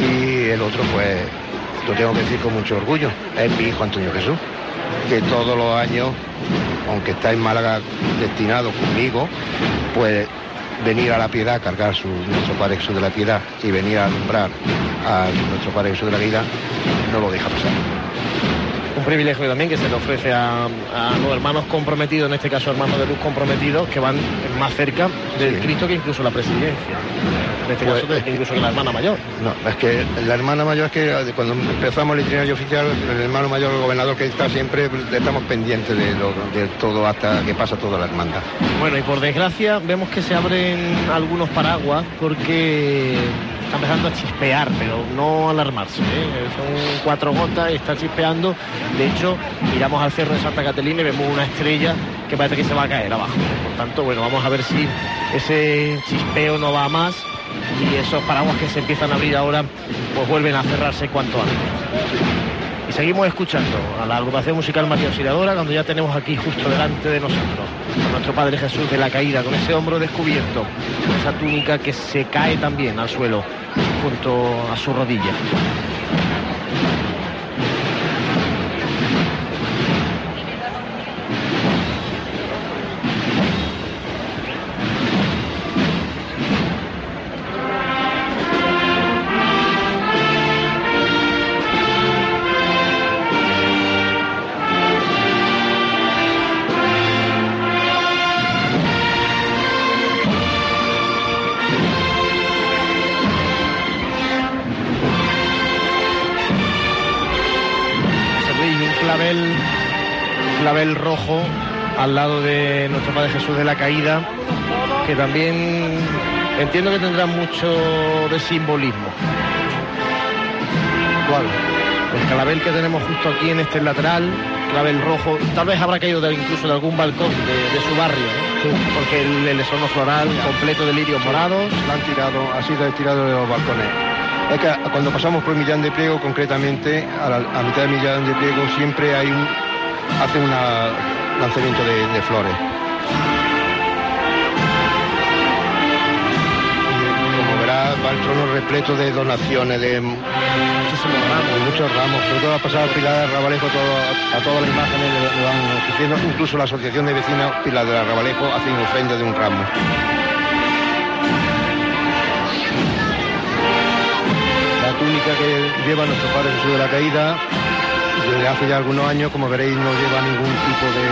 [0.00, 1.18] y el otro, pues,
[1.86, 4.38] lo tengo que decir con mucho orgullo, es mi hijo Antonio Jesús,
[5.10, 6.08] que todos los años,
[6.88, 7.82] aunque está en Málaga
[8.18, 9.28] destinado conmigo,
[9.94, 10.26] pues
[10.84, 14.50] venir a la piedad, cargar su, nuestro Padre de la Piedad y venir a alumbrar
[15.06, 16.42] a nuestro Padre de la Caída,
[17.12, 17.70] no lo deja pasar.
[18.96, 22.70] Un privilegio también que se le ofrece a, a los hermanos comprometidos, en este caso
[22.70, 24.16] hermanos de luz comprometidos, que van
[24.58, 25.60] más cerca del Sí.
[25.62, 26.96] Cristo que incluso la presidencia.
[27.66, 29.16] En este Pues, caso, es que- incluso que la hermana mayor.
[29.42, 33.20] No, es que la hermana mayor es que eh, cuando empezamos el itinerario oficial, el
[33.22, 37.54] hermano mayor, el gobernador que está siempre, estamos pendientes de, lo- de todo hasta que
[37.54, 38.40] pasa toda la hermandad.
[38.78, 43.14] Bueno, y por desgracia vemos que se abren algunos paraguas porque
[43.64, 46.02] está empezando a chispear, pero no alarmarse.
[46.02, 46.46] ¿eh?
[46.56, 48.54] Son cuatro gotas y está chispeando.
[48.98, 49.36] De hecho,
[49.72, 51.94] miramos al cerro de Santa Catalina y vemos una estrella
[52.28, 53.34] que parece que se va a caer abajo.
[53.64, 54.86] Por tanto, bueno, vamos a ver si
[55.34, 57.14] ese chispeo no va más
[57.80, 59.64] y esos paraguas que se empiezan a abrir ahora
[60.14, 61.56] pues vuelven a cerrarse cuanto antes.
[62.88, 67.08] Y seguimos escuchando a la agrupación musical María Auxiliadora cuando ya tenemos aquí justo delante
[67.08, 67.66] de nosotros
[68.06, 70.64] a nuestro Padre Jesús de la caída, con ese hombro descubierto,
[71.06, 73.42] con esa túnica que se cae también al suelo
[74.02, 75.32] junto a su rodilla.
[112.12, 114.20] Al lado de nuestro Padre Jesús de la Caída,
[115.06, 115.98] que también
[116.60, 119.08] entiendo que tendrá mucho de simbolismo.
[121.30, 121.44] ¿Cuál?
[122.20, 124.28] El clavel que tenemos justo aquí en este lateral,
[124.72, 128.26] clavel rojo, tal vez habrá caído de- incluso de algún balcón de, de su barrio,
[128.26, 128.98] ¿no?
[129.00, 131.72] porque el, el floral completo de lirios morados.
[131.88, 133.86] La han tirado, ha sido estirado de los balcones.
[134.52, 138.26] Es que cuando pasamos por Millán de Priego, concretamente, a, la, a mitad de Millán
[138.26, 139.48] de Priego, siempre hay un,
[140.22, 140.52] hace un
[141.42, 142.54] lanzamiento de, Flores.
[147.36, 152.22] Como verá, va el trono repleto de donaciones, de muchísimos ramos, muchos ramos.
[152.28, 156.16] Sobre todo ha pasado Pilar de Rabalejo, todo, a todas las imágenes le, van ofreciendo.
[156.30, 159.64] Incluso la Asociación de Vecinos Pilar de Rabalejo hace una ofrenda de un ramo.
[164.80, 167.36] La túnica que lleva nuestro Padre Jesús de la Caída,
[168.30, 171.08] desde hace ya algunos años, como veréis, no lleva ningún tipo de,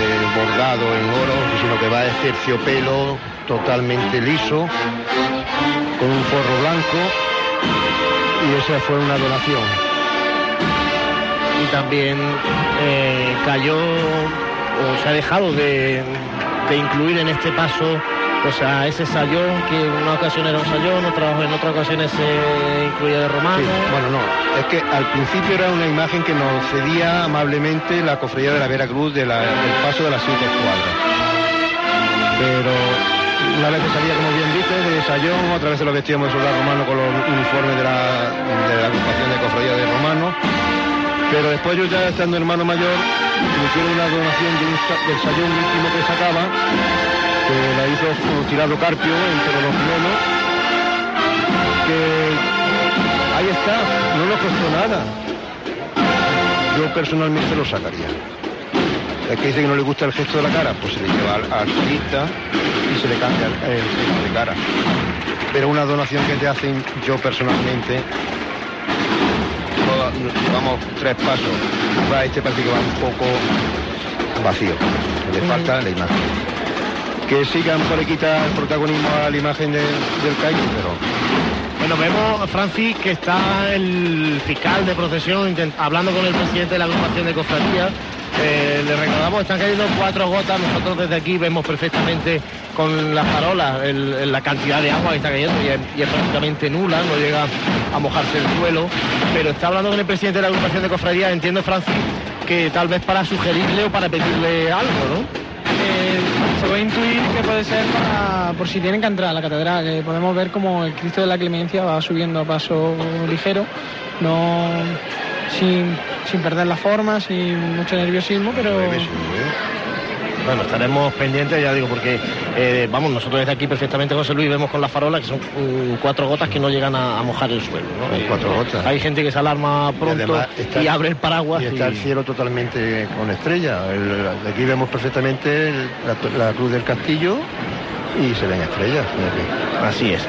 [0.00, 4.68] de bordado en oro, sino que va de terciopelo totalmente liso,
[5.98, 6.98] con un forro blanco,
[8.46, 9.62] y esa fue una donación.
[11.62, 12.18] y también
[12.80, 16.04] eh, cayó o se ha dejado de,
[16.68, 18.00] de incluir en este paso
[18.42, 22.86] pues a ese sayón que en una ocasión era un sayón, en otras ocasiones se
[22.86, 23.58] incluía de romano.
[23.58, 24.20] Sí, bueno, no,
[24.58, 28.68] es que al principio era una imagen que nos cedía amablemente la cofradía de la
[28.68, 30.94] Veracruz de la- del paso de las siete escuadras.
[32.38, 32.70] Pero
[33.58, 36.32] una vez que salía, como bien dice, de Sayón, otra vez se lo vestíamos de
[36.34, 38.30] soldado romano con los uniformes de la,
[38.70, 40.32] de la agrupación de cofradía de romano.
[41.30, 46.02] Pero después yo ya estando hermano mayor, me hicieron una donación del Sayón último que
[46.06, 46.46] sacaba,
[47.76, 48.06] la hizo
[48.50, 50.16] Tirado Carpio entre los primeros,
[51.86, 52.00] que
[53.36, 53.76] ahí está,
[54.16, 55.04] no nos costó nada.
[56.78, 58.06] Yo personalmente lo sacaría.
[59.30, 61.08] El que dice que no le gusta el gesto de la cara, pues se le
[61.08, 62.26] lleva al, solista
[62.94, 64.54] y se le cambia el, gesto de cara.
[65.52, 68.00] Pero una donación que te hacen, yo personalmente,
[70.46, 71.46] llevamos tres pasos,
[72.24, 73.24] este parece que va un poco
[74.44, 74.74] vacío,
[75.32, 76.47] le falta la imagen.
[77.28, 80.90] Que sigan por quitar el protagonismo a la imagen de- del caído, pero
[81.78, 86.86] Bueno, vemos, Francis, que está el fiscal de procesión hablando con el presidente de la
[86.86, 87.92] agrupación de cofradías.
[88.42, 90.58] Eh, le recordamos, están cayendo cuatro gotas.
[90.58, 92.40] Nosotros desde aquí vemos perfectamente
[92.76, 96.02] con las farolas el- el- la cantidad de agua que está cayendo y es, y
[96.02, 97.46] es prácticamente nula, no llega
[97.94, 98.88] a mojarse el suelo.
[99.32, 101.32] Pero está hablando con el presidente de la agrupación de cofradías.
[101.32, 101.94] Entiendo, Francis,
[102.46, 105.20] que tal vez para sugerirle o para pedirle algo, ¿no?
[105.80, 106.20] Eh,
[106.60, 109.86] se puede intuir que puede ser para, por si tienen que entrar a la catedral.
[109.86, 112.96] Eh, podemos ver como el Cristo de la Clemencia va subiendo a paso
[113.28, 113.64] ligero,
[114.20, 114.68] no
[115.58, 115.96] sin,
[116.30, 118.78] sin perder la forma, sin mucho nerviosismo, pero
[120.48, 122.18] Bueno, estaremos pendientes, ya digo, porque
[122.56, 125.96] eh, vamos, nosotros desde aquí perfectamente, José Luis, vemos con la farola que son mm,
[126.00, 127.84] cuatro gotas que no llegan a, a mojar el suelo.
[128.00, 128.16] ¿no?
[128.16, 128.86] Eh, cuatro gotas.
[128.86, 131.62] Hay gente que se alarma Y pronto además está- y abre el paraguas.
[131.62, 133.92] Y está el y- cielo totalmente con estrella.
[133.92, 137.36] El- aquí vemos perfectamente el- la, la cruz del castillo
[138.18, 139.04] y se ven estrellas.
[139.84, 140.26] Así es.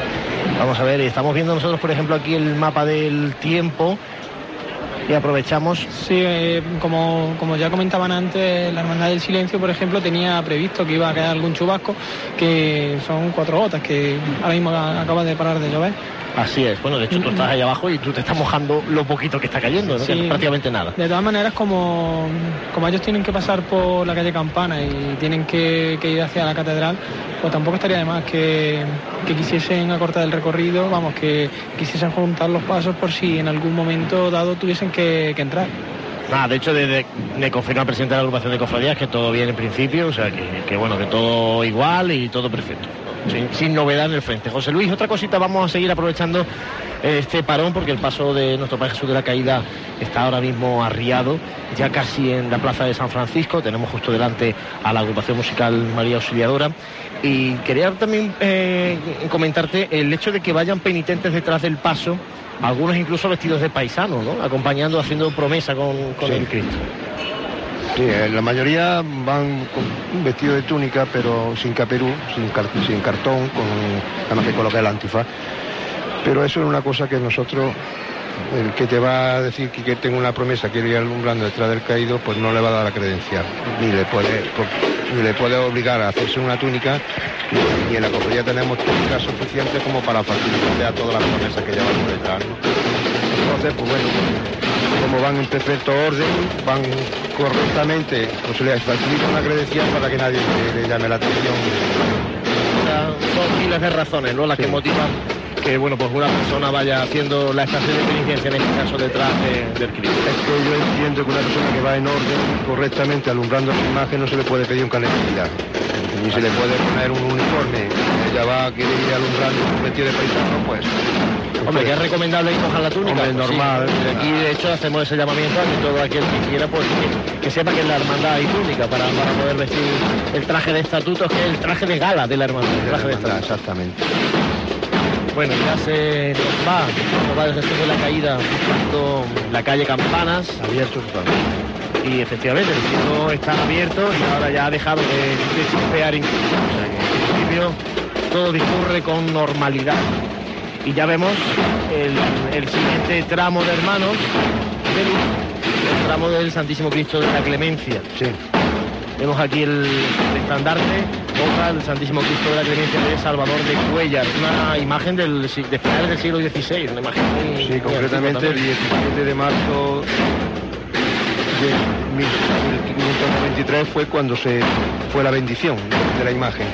[0.60, 3.98] Vamos a ver, estamos viendo nosotros, por ejemplo, aquí el mapa del tiempo
[5.10, 5.80] y aprovechamos.
[5.80, 10.86] Sí, eh, como, como ya comentaban antes, la Hermandad del Silencio, por ejemplo, tenía previsto
[10.86, 11.96] que iba a caer algún chubasco,
[12.38, 15.94] que son cuatro gotas, que ahora mismo acaba de parar de llover.
[16.36, 16.82] Así es.
[16.82, 19.48] Bueno, de hecho tú estás ahí abajo y tú te estás mojando lo poquito que
[19.48, 20.94] está cayendo, prácticamente nada.
[20.96, 22.28] De todas maneras, como,
[22.74, 26.46] como ellos tienen que pasar por la calle Campana y tienen que, que ir hacia
[26.46, 26.98] la catedral,
[27.42, 28.84] pues tampoco estaría de más que,
[29.26, 33.76] que quisiesen acortar el recorrido, vamos, que quisiesen juntar los pasos por si en algún
[33.76, 35.68] momento dado tuviesen que, que entrar.
[36.30, 37.06] Nada, de hecho, desde,
[37.38, 40.14] me confirma el presidente de la agrupación de cofradías que todo bien en principio, o
[40.14, 42.88] sea, que, que bueno, que todo igual y todo perfecto.
[43.30, 44.50] Sin, sin novedad en el frente.
[44.50, 46.46] José Luis, otra cosita, vamos a seguir aprovechando
[47.04, 49.62] este parón porque el paso de nuestro Padre Jesús de la Caída
[50.02, 51.38] está ahora mismo arriado,
[51.78, 53.62] ya casi en la plaza de San Francisco.
[53.62, 56.72] Tenemos justo delante a la agrupación musical María Auxiliadora.
[57.22, 58.98] Y quería también eh,
[59.30, 62.18] comentarte el hecho de que vayan penitentes detrás del paso,
[62.62, 64.42] algunos incluso vestidos de paisano, ¿no?
[64.44, 66.36] Acompañando, haciendo promesa con, con Sí.
[66.36, 66.78] el Cristo.
[68.00, 73.02] Sí, eh, la mayoría van con vestido de túnica, pero sin caperú, sin, car- sin
[73.02, 75.28] cartón, con, además que coloca el antifaz.
[76.22, 77.76] Pero eso es una cosa que nosotros,
[78.52, 81.84] el que te va a decir que, tengo una promesa, quiero ir alumbrando detrás del
[81.84, 84.72] caído, pues no le va a dar la credencial, ni le puede, por-
[85.10, 87.02] ni le puede obligar a hacerse una túnica,
[87.52, 91.74] ni en la cofradía tenemos túnicas suficientes como para facilitarle a todas las promesas que
[91.74, 92.44] llevamos detrás.
[92.44, 92.60] ¿no?
[93.30, 94.12] Entonces, pues bueno,
[95.30, 100.42] van en perfecto orden, van correctamente, pues se les facilita una credencial para que nadie
[100.42, 101.64] le, le llame la atención.
[102.74, 104.48] O son miles de razones, ¿no?
[104.48, 105.16] Las que motivan
[105.62, 109.40] que, bueno, pues una persona vaya haciendo la estación de penitencia, en este caso detrás
[109.40, 110.24] de- del Cristo.
[110.26, 114.20] Es que yo entiendo que una persona que va en orden, correctamente, alumbrando su imagen,
[114.22, 115.52] no se le puede pedir un identidad,
[116.12, 117.94] ni se le puede poner un uniforme.
[118.18, 120.86] Ella va a querer ir alumbrando un vestido de paisano, pues.
[121.68, 123.22] Hombre, que es recomendable ir mojar la túnica.
[123.22, 123.54] Hombre, pues sí.
[123.54, 123.86] normal.
[123.86, 127.40] Desde aquí, de hecho, hacemos ese llamamiento a que todo aquel que quiera, pues que,
[127.42, 129.80] que sepa que en la hermandad hay túnica para, para poder vestir
[130.34, 132.72] el traje de estatutos, que es el traje de gala de la hermandad.
[132.72, 133.60] el de la traje de hermandad, estatutos.
[133.60, 134.04] exactamente.
[135.36, 136.82] Bueno, ya se nos va,
[137.28, 140.48] nos va desde de la caída buscando la calle Campanas.
[140.64, 141.02] Abierto.
[142.04, 146.36] Y efectivamente, el cielo está abierto y ahora ya ha dejado de, de chispear incluso.
[146.36, 147.72] O sea que, en principio
[148.32, 149.96] todo discurre con normalidad.
[150.86, 151.32] Y ya vemos
[151.94, 152.18] el,
[152.58, 154.12] el siguiente tramo de hermanos
[154.96, 155.20] de luz,
[156.00, 158.02] el tramo del Santísimo Cristo de la Clemencia.
[158.18, 158.26] Sí.
[159.20, 161.04] Vemos aquí el, el estandarte,
[161.44, 165.50] hoja del Santísimo Cristo de la Clemencia de Salvador de Cuellar, una imagen del, de
[165.50, 168.66] finales del siglo XVI, una imagen muy, Sí, muy concretamente el también.
[168.66, 170.02] 17 de marzo
[171.62, 174.62] de 1593 fue cuando se
[175.12, 175.76] fue la bendición
[176.18, 176.68] de la imagen.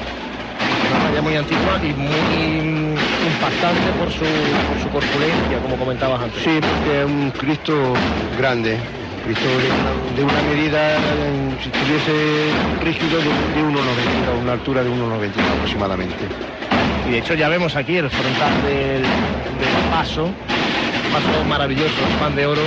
[0.92, 2.85] Una talla muy antigua y muy
[3.26, 6.44] impactante por su, por su corpulencia, como comentabas antes.
[6.44, 7.94] Sí, porque es un Cristo
[8.38, 8.78] grande,
[9.26, 10.98] Cristo de una, de una medida,
[11.62, 12.52] si estuviese
[12.84, 16.26] rígido, de, de 1,90, una altura de 1,90 aproximadamente.
[17.08, 20.30] Y de hecho ya vemos aquí el frontal del, del paso,
[21.12, 22.62] paso maravilloso, pan de oro,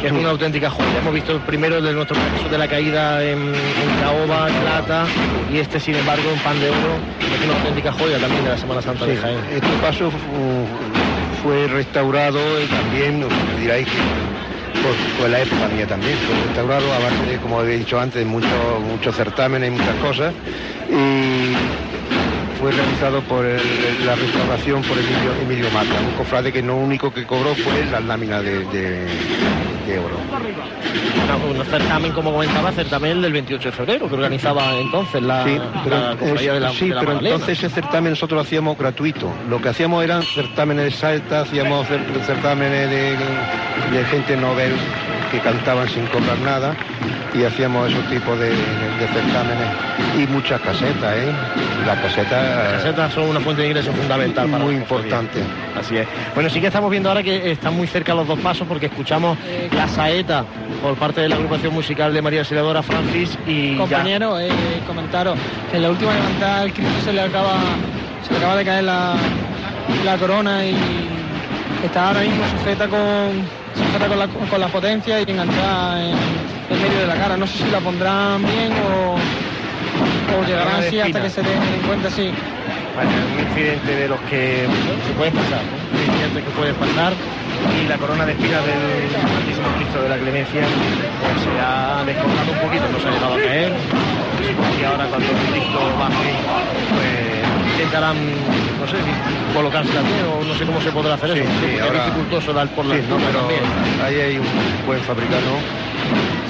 [0.00, 0.98] que es una auténtica joya.
[1.00, 5.06] Hemos visto el primero de nuestro Jesús de la caída en, en caoba, plata,
[5.52, 6.94] y este sin embargo en pan de oro,
[7.34, 9.38] es una auténtica joya también de la Semana Santa de Jaén.
[9.52, 10.66] Este paso fu-
[11.42, 13.24] fue restaurado y también,
[13.60, 13.98] diráis que
[15.18, 18.50] fue la época mía también, fue restaurado a base de, como he dicho antes, muchos
[18.88, 20.32] muchos certámenes y muchas cosas.
[20.88, 21.17] Y
[22.68, 27.10] fue realizado por el- la restauración por Emilio, Emilio Mata, un cofrade que lo único
[27.10, 29.06] que cobró fue las láminas de, de-
[29.86, 30.18] de oro.
[31.48, 35.82] Un certamen, como comentaba, certamen del 28 de febrero, que organizaba entonces la, Sí, la
[35.84, 37.34] pero, cofradía de la, sí, de la pero Magdalena.
[37.36, 39.32] entonces ese certamen nosotros lo hacíamos gratuito.
[39.48, 43.16] Lo que hacíamos eran certámenes de salta, hacíamos cer- certámenes de,
[43.96, 44.72] de gente novel
[45.30, 46.74] que cantaban sin cobrar nada
[47.34, 49.68] y hacíamos esos tipos de, de certámenes
[50.18, 51.32] y muchas casetas, ¿eh?
[51.86, 55.40] Las casetas, Las casetas son una fuente de ingreso fundamental para muy importante.
[55.78, 56.06] Así es.
[56.34, 59.38] Bueno, sí que estamos viendo ahora que están muy cerca los dos pasos porque escuchamos
[59.74, 60.44] la saeta
[60.82, 64.50] por parte de la agrupación musical de María Auxiliadora Francis y ya- Compañero, eh,
[64.86, 65.38] comentaros,
[65.72, 67.58] en la última levantada al Cristo se le acaba,
[68.26, 69.14] se le acaba de caer la,
[70.04, 70.74] la corona y
[71.82, 76.16] está ahora mismo sujeta con, sujeta con, la, con la potencia y enganchada en,
[76.70, 77.36] en medio de la cara.
[77.36, 81.80] No sé si la pondrán bien o, o llegarán así hasta que se den en
[81.86, 82.30] cuenta, sí.
[82.94, 84.66] Bueno, un incidente de los que
[85.06, 85.98] se pueden pasar, ¿no?
[85.98, 87.12] un incidente que puede pasar
[87.78, 92.52] y la corona de espinas del Santísimo Cristo de la Clemencia pues, se ha descolgado
[92.52, 93.72] un poquito, no se ha llegado a caer.
[94.46, 96.30] Supongo que ahora cuando el Cristo baje,
[96.90, 97.47] pues
[97.78, 99.14] intentarán, no sé, si
[99.52, 101.60] colocarse también o no sé cómo se podrá hacer Sí, eso.
[101.60, 103.62] sí, ahora- es dificultoso dar por la Sí, no, pero también.
[104.00, 105.62] ahí hay un buen fabricano.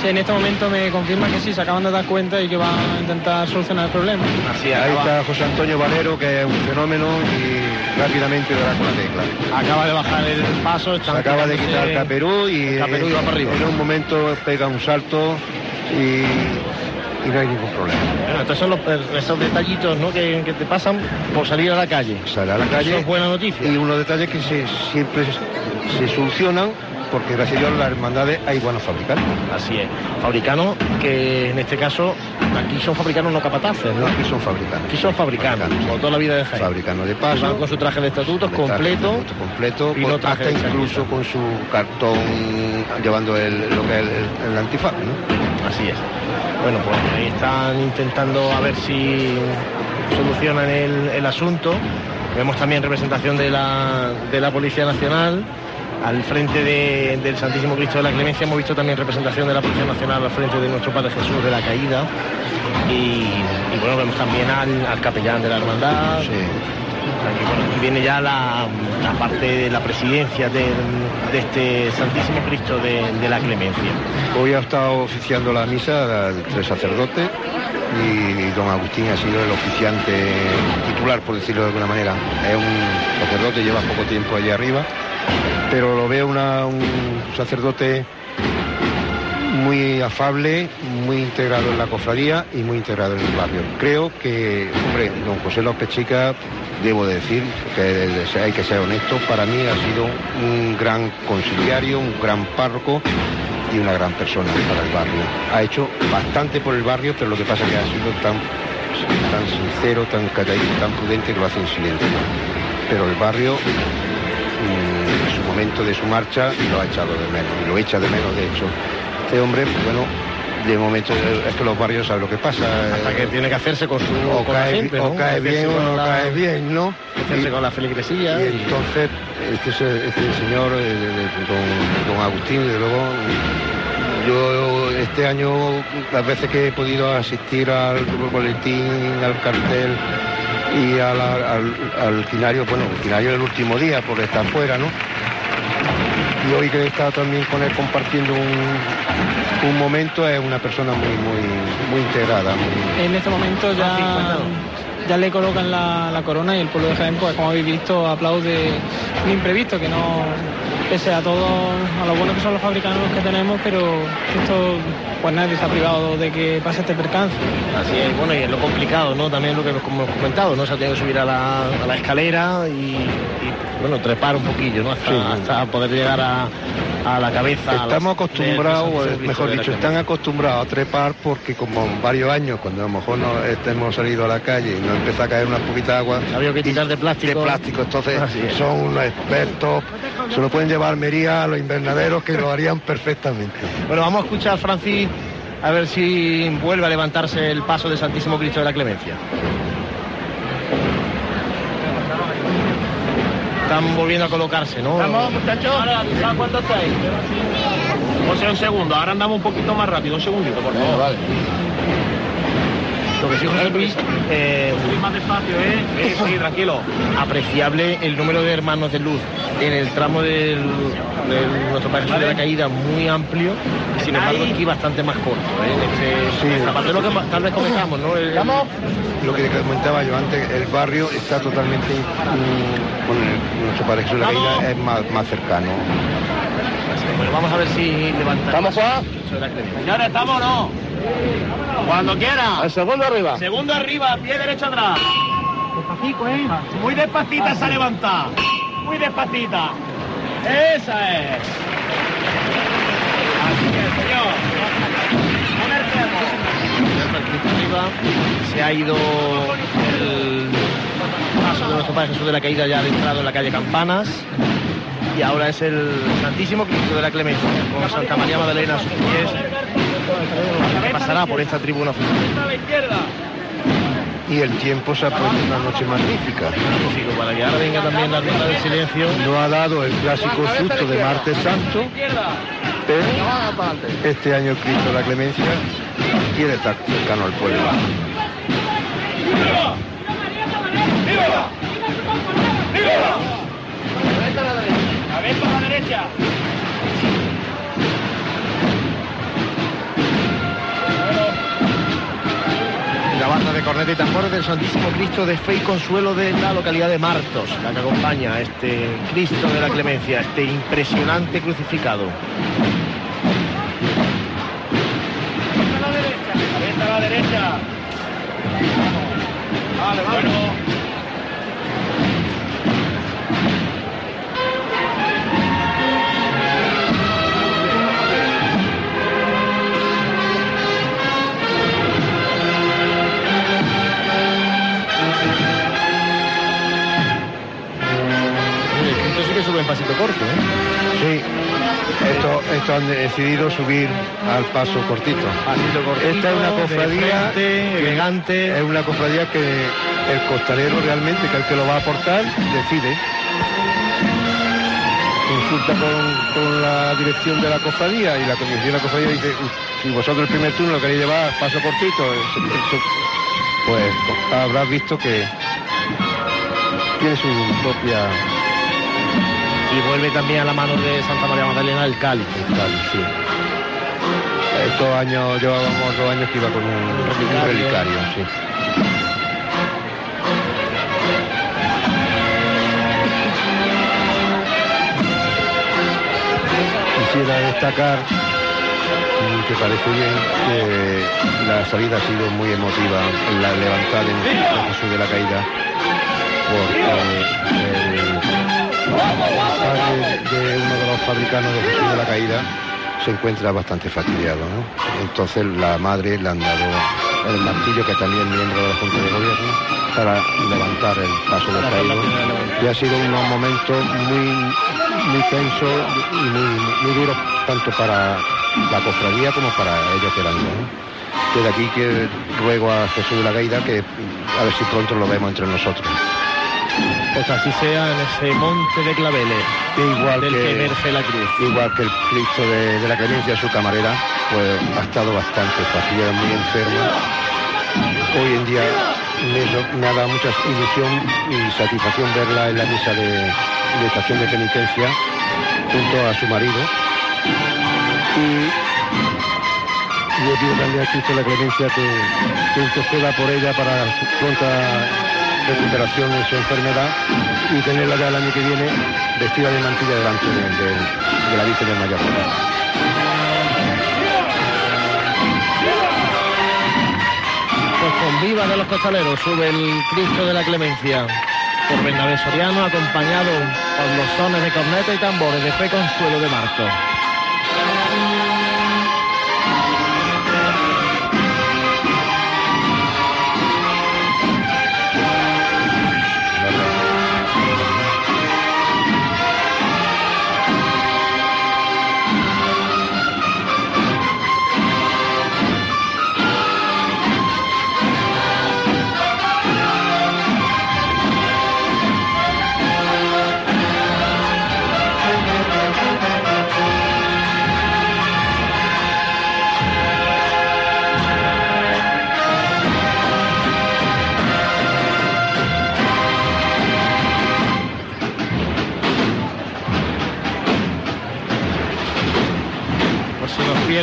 [0.01, 2.57] Sí, en este momento me confirma que sí, se acaban de dar cuenta y que
[2.57, 4.25] van a intentar solucionar el problema.
[4.49, 8.87] Así Ahí acaba, está José Antonio Valero, que es un fenómeno y rápidamente dará con
[8.87, 9.25] la tecla.
[9.53, 10.99] acaba de bajar el paso.
[10.99, 13.55] Se acaba de quitar el caperú y el caperú y va para arriba.
[13.55, 15.37] en un momento pega un salto
[15.91, 16.53] y,
[17.29, 18.01] y no hay ningún problema.
[18.25, 18.81] Bueno, estos son los,
[19.17, 20.13] esos detallitos ¿no?
[20.13, 20.99] que, que te pasan
[21.35, 22.17] por salir a la calle.
[22.27, 23.67] Sale a la Eso calle es buena noticia.
[23.71, 26.71] y unos detalles que se, siempre se, se solucionan
[27.11, 29.25] porque gracias a Dios las hermandades hay buenos fabricantes.
[29.55, 29.89] Así es.
[30.23, 32.15] Fabricanos que en este caso
[32.57, 34.07] aquí son fabricanos no capataces, No, ¿no?
[34.07, 34.87] aquí son fabricantes.
[34.89, 36.63] Aquí son fabricanos, Fabricanos, como toda la vida de Jaén.
[36.63, 37.57] Fabricanos de Y van paso.
[37.59, 39.13] con su traje de estatutos completo.
[39.13, 41.39] de completo, y no traje hasta incluso con su
[41.73, 42.19] cartón
[43.03, 45.69] llevando el, lo que es el, el antifaz, ¿no?
[45.69, 45.97] Así es.
[46.63, 49.35] Bueno, pues ahí están intentando a ver si
[50.17, 51.73] solucionan el, el asunto.
[52.37, 55.43] Vemos también representación de la, de la Policía Nacional.
[56.05, 59.61] Al frente de- del Santísimo Cristo de la Clemencia hemos visto también representación de la
[59.61, 62.05] Policía Nacional al frente de nuestro Padre Jesús de la Caída.
[62.89, 62.95] Y,
[63.75, 66.21] y bueno, vemos también al, al capellán de la Hermandad.
[66.23, 66.29] Sí.
[66.29, 68.67] Aquí, bueno, aquí viene ya la,
[69.03, 70.67] la parte de la presidencia de,
[71.33, 73.91] este Santísimo Cristo de, de la Clemencia.
[74.41, 77.29] Hoy ha estado oficiando la misa de tres sacerdotes
[78.07, 80.13] y don Agustín ha sido el oficiante
[80.87, 82.15] titular, por decirlo de alguna manera.
[82.49, 84.85] Es un sacerdote, lleva poco tiempo allí arriba,
[85.71, 88.05] pero lo veo una- un sacerdote
[89.53, 93.63] muy afable, muy integrado en la cofradía y muy integrado en el barrio.
[93.79, 96.35] Creo que, hombre, don José López Chica,
[96.83, 97.43] debo decir
[97.75, 103.03] que hay que ser honesto, para mí ha sido un gran conciliario, un gran párroco
[103.73, 105.23] y una gran persona para el barrio.
[105.53, 108.37] Ha hecho bastante por el barrio, pero lo que pasa es que ha sido tan,
[109.31, 112.07] tan sincero, tan calladito, tan prudente que lo hace en silencio.
[112.89, 114.98] Pero el barrio, mm,
[115.59, 118.47] momento de su marcha, lo ha echado de menos, y lo echa de menos de
[118.47, 118.71] hecho.
[119.25, 120.07] Este hombre, pues bueno,
[120.65, 122.95] de momento eh, es que los barrios saben lo que pasa.
[122.95, 125.15] Hasta eh, que tiene que hacerse con su o con la cae, gente, o ¿no?
[125.17, 126.95] cae bien o no la- cae bien, ¿no?
[127.25, 128.39] hacerse Y- con la feligresía.
[128.41, 129.11] y y- entonces,
[129.53, 130.95] este, este señor, eh,
[131.49, 133.03] don, don Agustín, desde luego,
[134.29, 135.51] yo este año,
[136.13, 139.91] las veces que he podido asistir al boletín, al cartel
[140.81, 144.87] y al, al quinario, bueno, el quinario el último día por estar fuera, ¿no?
[146.49, 148.97] Y hoy que he estado también con él compartiendo un,
[149.61, 151.43] un momento, es una persona muy, muy,
[151.87, 154.88] muy integrada, muy, En este momento Ah, sí, ya, cuéntanos.
[155.09, 158.07] Ya le colocan la, la corona y el pueblo de Jaén, pues como habéis visto,
[158.07, 158.71] aplaude
[159.25, 160.23] un imprevisto que no,
[160.91, 161.47] pese a todo,
[162.03, 164.75] a lo bueno que son los fabricanos que tenemos, pero esto,
[165.23, 167.35] pues nadie está privado de que pase este percance.
[167.81, 169.31] Así es, bueno, y es lo complicado, ¿no?
[169.31, 170.67] También lo que hemos hemos comentado, ¿no?
[170.67, 173.09] Se ha tenido que subir a la, a la escalera y, y,
[173.81, 174.93] bueno, trepar un poquillo, ¿no?
[174.93, 175.17] Hasta, Sí.
[175.33, 176.49] hasta poder llegar a,
[177.17, 177.71] a la cabeza.
[177.71, 182.61] a Estamos acostumbrados, mejor de dicho, están acostumbrados a trepar porque como en varios años,
[182.61, 183.33] cuando a lo mejor no
[183.71, 186.21] hemos salido a la calle y nos empieza a caer una poquita de agua.
[186.35, 187.39] Había que tirar de plástico.
[187.39, 188.21] De plástico, entonces
[188.59, 189.85] son unos expertos,
[190.35, 193.59] se lo pueden llevar a Almería a los invernaderos que lo harían perfectamente.
[193.87, 195.09] Bueno, vamos a escuchar, Francis,
[195.63, 199.15] a ver si vuelve a levantarse el paso del Santísimo Cristo de la Clemencia.
[203.69, 204.97] Están volviendo a colocarse, ¿no?
[204.97, 205.71] Vamos, muchachos.
[205.71, 206.91] Ahora, ¿sabes cuánto estáis?
[208.27, 208.95] José, un segundo.
[208.95, 210.15] Ahora andamos un poquito más rápido.
[210.15, 210.99] Un segundito, por favor.
[210.99, 211.19] vale.
[213.23, 213.95] Lo que sí, José Luis,
[214.31, 215.85] eh, más despacio, ¿eh?
[216.17, 216.81] Sí, sí, tranquilo.
[217.19, 219.21] apreciable el número de hermanos de luz
[219.61, 220.59] en el tramo del,
[221.29, 223.53] de nuestro Jesús de la Caída muy amplio
[224.01, 225.41] y sin embargo aquí bastante más corto.
[225.65, 225.73] ¿eh?
[225.75, 226.47] En este- Sí.
[226.47, 228.17] en esta parte de lo que tal vez comentamos, ¿no?
[228.17, 228.35] El-
[229.27, 234.19] Lo que comentaba yo antes, el barrio está totalmente mm, con el- nuestro Jesús de
[234.21, 235.67] la Caída es más, más cercano.
[237.17, 238.47] Bueno, vamos a ver si levanta.
[238.47, 239.03] ¿Estamos, Juan?
[239.81, 240.71] Señores, ¿estamos o no?
[241.87, 242.61] Cuando quiera.
[242.65, 243.39] El segundo arriba.
[243.39, 244.99] Segundo arriba, pie derecho atrás.
[245.77, 246.47] Despacito, ¿eh?
[246.83, 248.29] Muy despacita esa levantada.
[248.85, 249.71] Muy despacita.
[250.45, 251.43] Esa es.
[253.45, 254.49] Así que, señor.
[257.31, 257.89] Cristo arriba,
[258.53, 260.49] se ha ido el
[261.43, 264.09] paso de nuestro Padre Jesús de la Caída ya adentrado en la calle Campanas
[265.19, 265.91] y ahora es el
[266.23, 269.31] Santísimo Cristo de la Clemencia con Santa María Magdalena a sus pies
[270.83, 272.59] que pasará por esta tribuna oficial.
[274.31, 276.51] Y el tiempo se aprecia una noche magnífica.
[276.51, 279.07] Magnífico, para que ahora venga también la ronda del silencio.
[279.25, 281.85] No ha dado el clásico susto de martes santo,
[282.87, 283.03] pero
[284.05, 285.45] este año el Cristo la Clemencia
[286.37, 287.59] quiere estar cercano al pueblo.
[295.09, 296.07] Cabeza a la derecha.
[303.21, 306.53] La banda de corneta y tambores del Santísimo Cristo de Fe y Consuelo de la
[306.53, 312.05] localidad de Martos, la que acompaña a este Cristo de la Clemencia, este impresionante crucificado.
[315.75, 316.33] A la derecha.
[316.85, 317.59] A la derecha.
[319.81, 320.78] Vale, bueno.
[342.69, 343.89] Esto han decidido subir
[344.31, 345.27] al paso cortito.
[345.47, 348.59] Pasito cortito, Esta es una cofradía frente, elegante.
[348.59, 349.65] Es una cofradía que
[350.13, 352.95] el costalero realmente, que el que lo va a aportar, decide.
[355.29, 359.29] Consulta con, con la dirección de la cofradía y la comisión de la cofradía dice,
[359.29, 359.49] "Uh,
[359.83, 362.83] si vosotros el primer turno lo queréis llevar paso cortito, eso- eso",
[363.67, 363.95] pues
[364.35, 365.25] habrás visto que
[367.01, 367.29] tiene su
[367.63, 368.09] propia
[369.71, 372.27] Y vuelve también a la mano de Santa María Magdalena el cáliz.
[372.57, 372.99] tal, sí.
[374.67, 378.23] Estos años, llevábamos dos años que iba con un, un relicario, sí.
[386.99, 387.99] Quisiera destacar,
[389.21, 390.15] y que parece bien,
[390.47, 391.05] que
[391.47, 393.01] la salida ha sido muy emotiva
[393.31, 395.45] en la levantada en Cristo Jesús de la Caída,
[396.51, 396.83] porque
[398.03, 398.58] el
[398.97, 402.43] padre de uno de los fabricanos de Jesús de la Caída
[403.05, 404.65] se encuentra bastante fastidiado, ¿no?
[405.03, 406.65] Entonces la madre le han dado
[407.29, 409.53] el martillo, que también es miembro de la Junta de Gobierno,
[409.95, 410.15] para
[410.49, 411.95] levantar el paso del caído.
[412.63, 414.27] Y ha sido unos momentos muy,
[415.13, 415.71] muy tensos
[416.13, 417.17] y muy, muy duros
[417.47, 418.19] tanto para
[418.71, 420.89] la cofradía como para ellos que eran ¿no?
[421.35, 422.09] Desde aquí que
[422.43, 423.83] ruego a Jesús de la Gaida que
[424.39, 425.87] a ver si pronto lo vemos entre nosotros.
[427.15, 429.45] Pues así sea en ese monte de claveles
[429.77, 431.29] igual del que, que emerge la cruz.
[431.41, 433.97] Igual que el Cristo de, de la Clemencia, su camarera,
[434.31, 436.89] pues ha estado bastante fatiga, muy enferma.
[438.21, 438.63] Hoy en día
[439.33, 443.33] me, me ha dado mucha ilusión y satisfacción verla en la misa de,
[443.81, 444.89] de estación de penitencia
[445.73, 446.61] junto a su marido.
[448.17, 448.51] Y
[450.27, 451.85] yo pido también a Cristo de la Clemencia que,
[452.55, 454.87] que interceda por ella para su pronta
[455.49, 456.91] recuperación de su enfermedad
[457.51, 458.71] y tenerla ya el año que viene
[459.19, 460.35] vestida de mantilla delante de,
[460.65, 461.99] de- de la Virgen del Mayor.
[467.81, 471.07] Pues con viva de los costaleros sube el Cristo de la Clemencia
[471.69, 473.31] por Bernabé Soriano acompañado
[473.77, 476.65] por los sones de corneta y tambores de fe consuelo de Marto.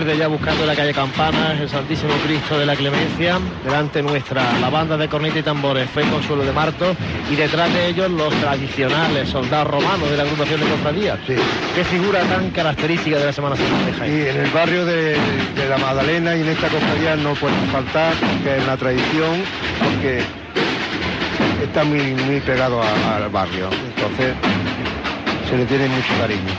[0.05, 4.69] Pierde ya buscando la calle Campanas, el Santísimo Cristo de la Clemencia, delante nuestra la
[4.69, 6.95] banda de corneta y tambores Fe Consuelo de Marto
[7.31, 11.17] y detrás de ellos los tradicionales soldados romanos de la agrupación de cofradías.
[11.25, 11.33] Sí.
[11.73, 14.13] Qué figura tan característica de la Semana Santa de Jaén.
[14.13, 15.15] Y en el barrio de,
[15.55, 19.41] de la Magdalena y en esta cofradía no pueden faltar, que es la tradición,
[19.83, 20.21] porque
[21.63, 23.69] está muy, muy pegado a- al barrio.
[23.71, 24.35] Entonces
[25.49, 26.53] se le tiene mucho cariño.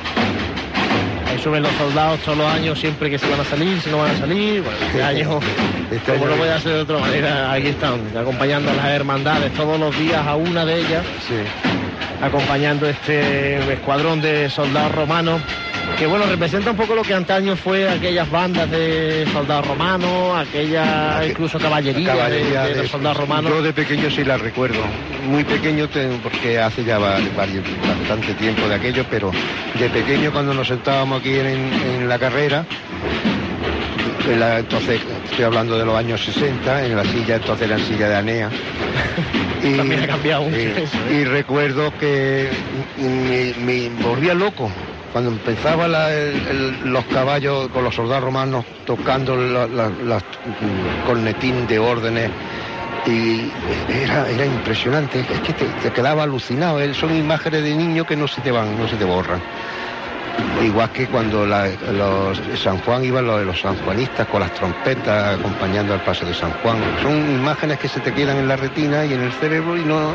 [1.36, 3.98] Ahí suben los soldados todos los años, siempre que se van a salir, si no
[3.98, 4.62] van a salir.
[4.62, 5.38] Bueno, este año,
[5.90, 8.86] Este como año- no voy a hacer de otra manera, aquí están, acompañando a las
[8.86, 11.04] hermandades todos los días a una de ellas.
[11.28, 11.34] Sí.
[12.22, 15.42] acompañando este escuadrón de soldados romanos,
[15.98, 21.22] que bueno, representa un poco lo que antaño fue aquellas bandas de soldados romanos, aquella
[21.22, 22.28] Aqu- incluso caballería,
[22.66, 23.50] de- soldados romanos.
[23.50, 24.80] Yo de pequeño sí la recuerdo.
[25.24, 25.88] Muy pequeño
[26.22, 29.30] porque hace ya va- varios- bastante tiempo de aquello, pero
[29.78, 32.66] de pequeño cuando nos sentábamos aquí en, en la carrera,
[34.30, 37.84] en la- entonces estoy hablando de los años 60, en la silla, entonces era en
[37.86, 38.50] silla de Anea.
[39.64, 41.14] Y, También ha cambiado mucho y- eso, ¿eh?
[41.20, 42.50] y recuerdo que
[42.98, 44.70] me, me volvía loco
[45.16, 51.06] cuando empezaba la- el- los caballos con los soldados romanos tocando la- la- las mm,
[51.06, 52.30] cornetín de órdenes
[53.06, 53.50] y
[53.88, 58.14] era, era impresionante, es que te, te quedaba alucinado, eh, son imágenes de niños que
[58.14, 59.40] no se te van, no se te borran.
[60.62, 65.92] Igual que cuando la- los San Juan iban los, los sanjuanistas con las trompetas acompañando
[65.94, 66.78] al paso de San Juan.
[67.02, 70.12] Son imágenes que se te quedan en la retina y en el cerebro y no,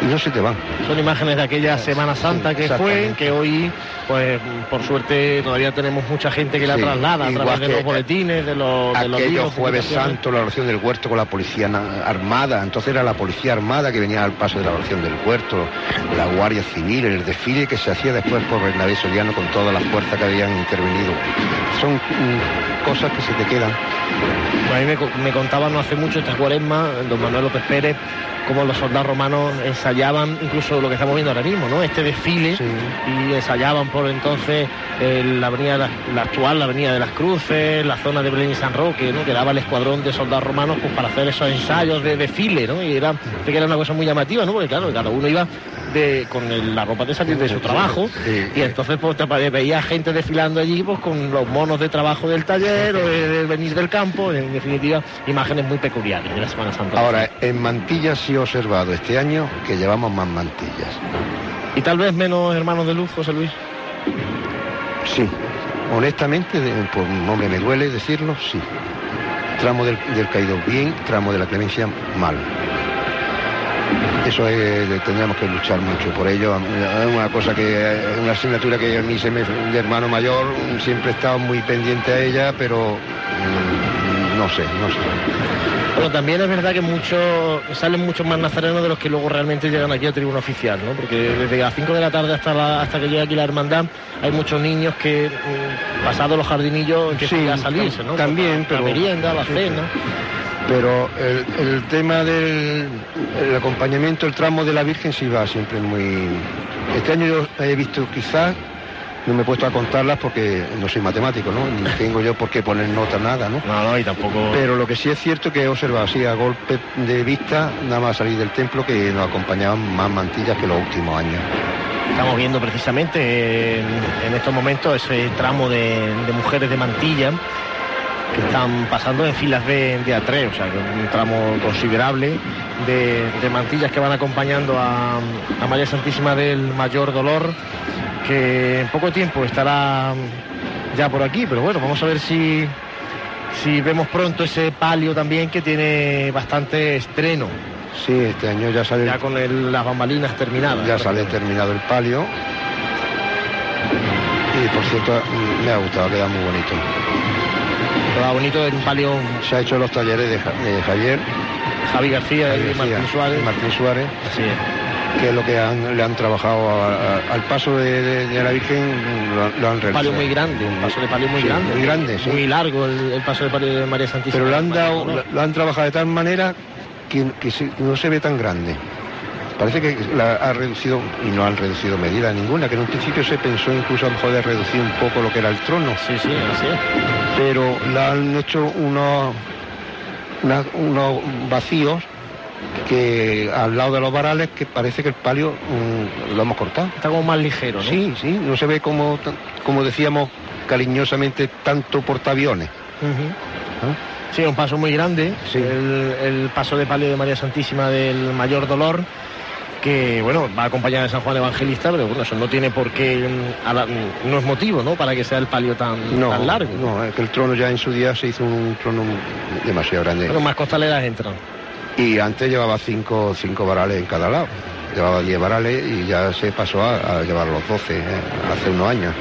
[0.00, 0.56] y no se te van.
[0.86, 3.70] Son imágenes de aquella Semana Santa que fue, que hoy,
[4.06, 4.40] pues
[4.70, 8.46] por suerte, todavía tenemos mucha gente que la Sí, traslada a través de los boletines,
[8.46, 11.66] de los, de los libros, jueves santo, la oración del huerto con la policía
[12.04, 12.62] armada.
[12.62, 15.56] Entonces era la policía armada que venía al paso de la oración del huerto,
[16.16, 19.80] la guardia civil, el desfile que se hacía después por Bernabé Soriano con toda la
[19.80, 21.12] fuerza que habían intervenido.
[21.80, 23.70] Son mm, cosas que se te quedan.
[24.74, 27.96] A mí me, me contaba no hace mucho esta cuaresma, don Manuel López Pérez,
[28.48, 31.82] cómo los soldados romanos ensayaban incluso lo que estamos viendo ahora mismo, ¿no?
[31.82, 32.64] Este desfile Sí.
[33.28, 34.68] y ensayaban por entonces
[35.00, 38.50] eh, la avenida, la, la actual, la avenida de las Cruces, la zona de Belén
[38.50, 39.24] y San Roque, ¿no?
[39.24, 42.82] Que daba el escuadrón de soldados romanos pues para hacer esos ensayos de desfile, ¿no?
[42.82, 43.14] Y era,
[43.46, 44.52] que era una cosa muy llamativa, ¿no?
[44.52, 45.46] Porque claro, cada uno iba
[45.94, 48.50] de, con el- la ropa de salir de su trabajo Sí.
[48.56, 52.44] y entonces pues te veía gente desfilando allí pues con los monos de trabajo del
[52.44, 56.72] taller o de, de venir del campo, en definitiva, imágenes muy peculiares de la Semana
[56.72, 57.00] Santa.
[57.00, 61.00] Ahora, en mantillas sí he observado este año que llevamos más mantillas.
[61.76, 63.50] Y tal vez menos hermanos de luz, José Luis.
[65.06, 65.28] Sí,
[65.94, 66.60] honestamente,
[66.92, 68.60] pues, hombre, me duele decirlo, sí.
[69.60, 71.88] Tramo del, del caído bien, tramo de la clemencia
[72.18, 72.36] mal.
[74.26, 76.56] Eso es, de- tendremos que luchar mucho por ello.
[76.56, 80.46] Es una cosa que, una asignatura que a mí se me, de hermano mayor,
[80.80, 84.96] siempre he estado muy pendiente a ella, pero mm, no sé, no sé.
[85.94, 89.68] Bueno, también es verdad que muchos salen muchos más nazarenos de los que luego realmente
[89.70, 90.92] llegan aquí a tribuna oficial, ¿no?
[90.92, 93.84] Porque desde las 5 de la tarde hasta la- hasta que llega aquí la hermandad
[94.22, 98.14] hay muchos niños que mm, pasados los jardinillos empiezan Sí, a salirse, ¿no?
[98.14, 99.82] también, la, pero- la merienda, la cena.
[100.68, 102.88] Pero el, el tema del
[103.40, 106.28] el acompañamiento, el tramo de la Virgen sí va siempre muy...
[106.96, 108.54] Este año yo he visto quizás,
[109.26, 111.66] no me he puesto a contarlas porque no soy matemático, ¿no?
[111.66, 113.62] Ni tengo yo por qué poner nota, nada, ¿no?
[113.66, 114.50] No, no, y tampoco.
[114.52, 118.00] Pero lo que sí es cierto que he observado así a golpe de vista, nada
[118.00, 121.40] más salir del templo, que nos acompañaban más mantillas que los últimos años.
[122.10, 123.86] Estamos viendo precisamente en,
[124.26, 127.32] en estos momentos ese tramo de, de mujeres de mantilla
[128.32, 132.40] que están pasando en filas de, de A3, o sea, un tramo considerable
[132.86, 137.54] de, de mantillas que van acompañando a, a María Santísima del Mayor Dolor,
[138.26, 140.14] que en poco tiempo estará
[140.96, 142.66] ya por aquí, pero bueno, vamos a ver si,
[143.62, 147.46] si vemos pronto ese palio también que tiene bastante estreno,
[148.04, 150.84] Sí, este año ya sale, ya con el- las bambalinas terminadas.
[150.84, 152.24] ya sale terminado el palio.
[154.60, 155.22] Y por cierto,
[155.64, 156.74] me ha gustado, queda muy bonito.
[158.16, 161.20] Lo bonito del palio Se ha hecho los talleres de, Ja- de Javier,
[161.92, 163.40] Javi García y Martín Suárez.
[163.40, 164.56] y Martín Suárez, Así es.
[165.20, 168.42] que es lo que han- le han trabajado a- a- al paso de, de- de
[168.42, 169.92] la Virgen, lo, lo han Un realizado.
[169.92, 171.72] palio muy grande, un paso de palio muy Sí, grande.
[171.72, 172.30] Muy grande, sí.
[172.30, 174.38] Muy largo el, el paso de palio de María Santísima.
[174.42, 175.24] Pero lo han, del dado, Mayor Dolor.
[175.28, 176.54] lo, lo han trabajado de tal manera
[177.08, 178.76] que, que se- no se ve tan grande.
[179.58, 183.22] Parece que la ha reducido, y no han reducido medida ninguna, que en un principio
[183.22, 185.96] se pensó incluso a lo mejor de reducir un poco lo que era el trono,
[185.96, 186.78] Sí, sí, así es.
[187.36, 189.34] pero la han hecho unos,
[190.42, 192.02] una- unos vacíos
[192.88, 196.88] que al lado de los varales que parece que el palio mm, lo hemos cortado.
[196.96, 197.88] Está como más ligero, ¿no?
[197.88, 199.18] Sí, sí, no se ve como,
[199.62, 200.30] como decíamos
[200.66, 202.68] cariñosamente tanto portaaviones.
[203.00, 203.86] Ujú.
[203.86, 203.96] ¿no?
[204.32, 205.32] Sí, un paso muy grande.
[205.50, 205.58] Sí.
[205.58, 209.04] El, el paso de palio de María Santísima del Mayor Dolor,
[209.84, 213.18] que bueno, va acompañada de San Juan Evangelista, pero bueno, eso no tiene por qué,
[213.18, 214.94] mm, mm, no es motivo, ¿no?
[214.96, 216.72] Para que sea el palio tan, No, tan largo.
[216.80, 219.02] no, es que el trono ya en su día se hizo un trono
[219.66, 220.26] demasiado grande.
[220.26, 221.34] Pero más costaleras entran.
[221.98, 224.46] Y antes llevaba cinco, cinco varales en cada lado.
[224.94, 228.02] Llevaba 10 varales y ya se pasó a, a llevar los 12 eh,
[228.52, 229.12] hace unos años.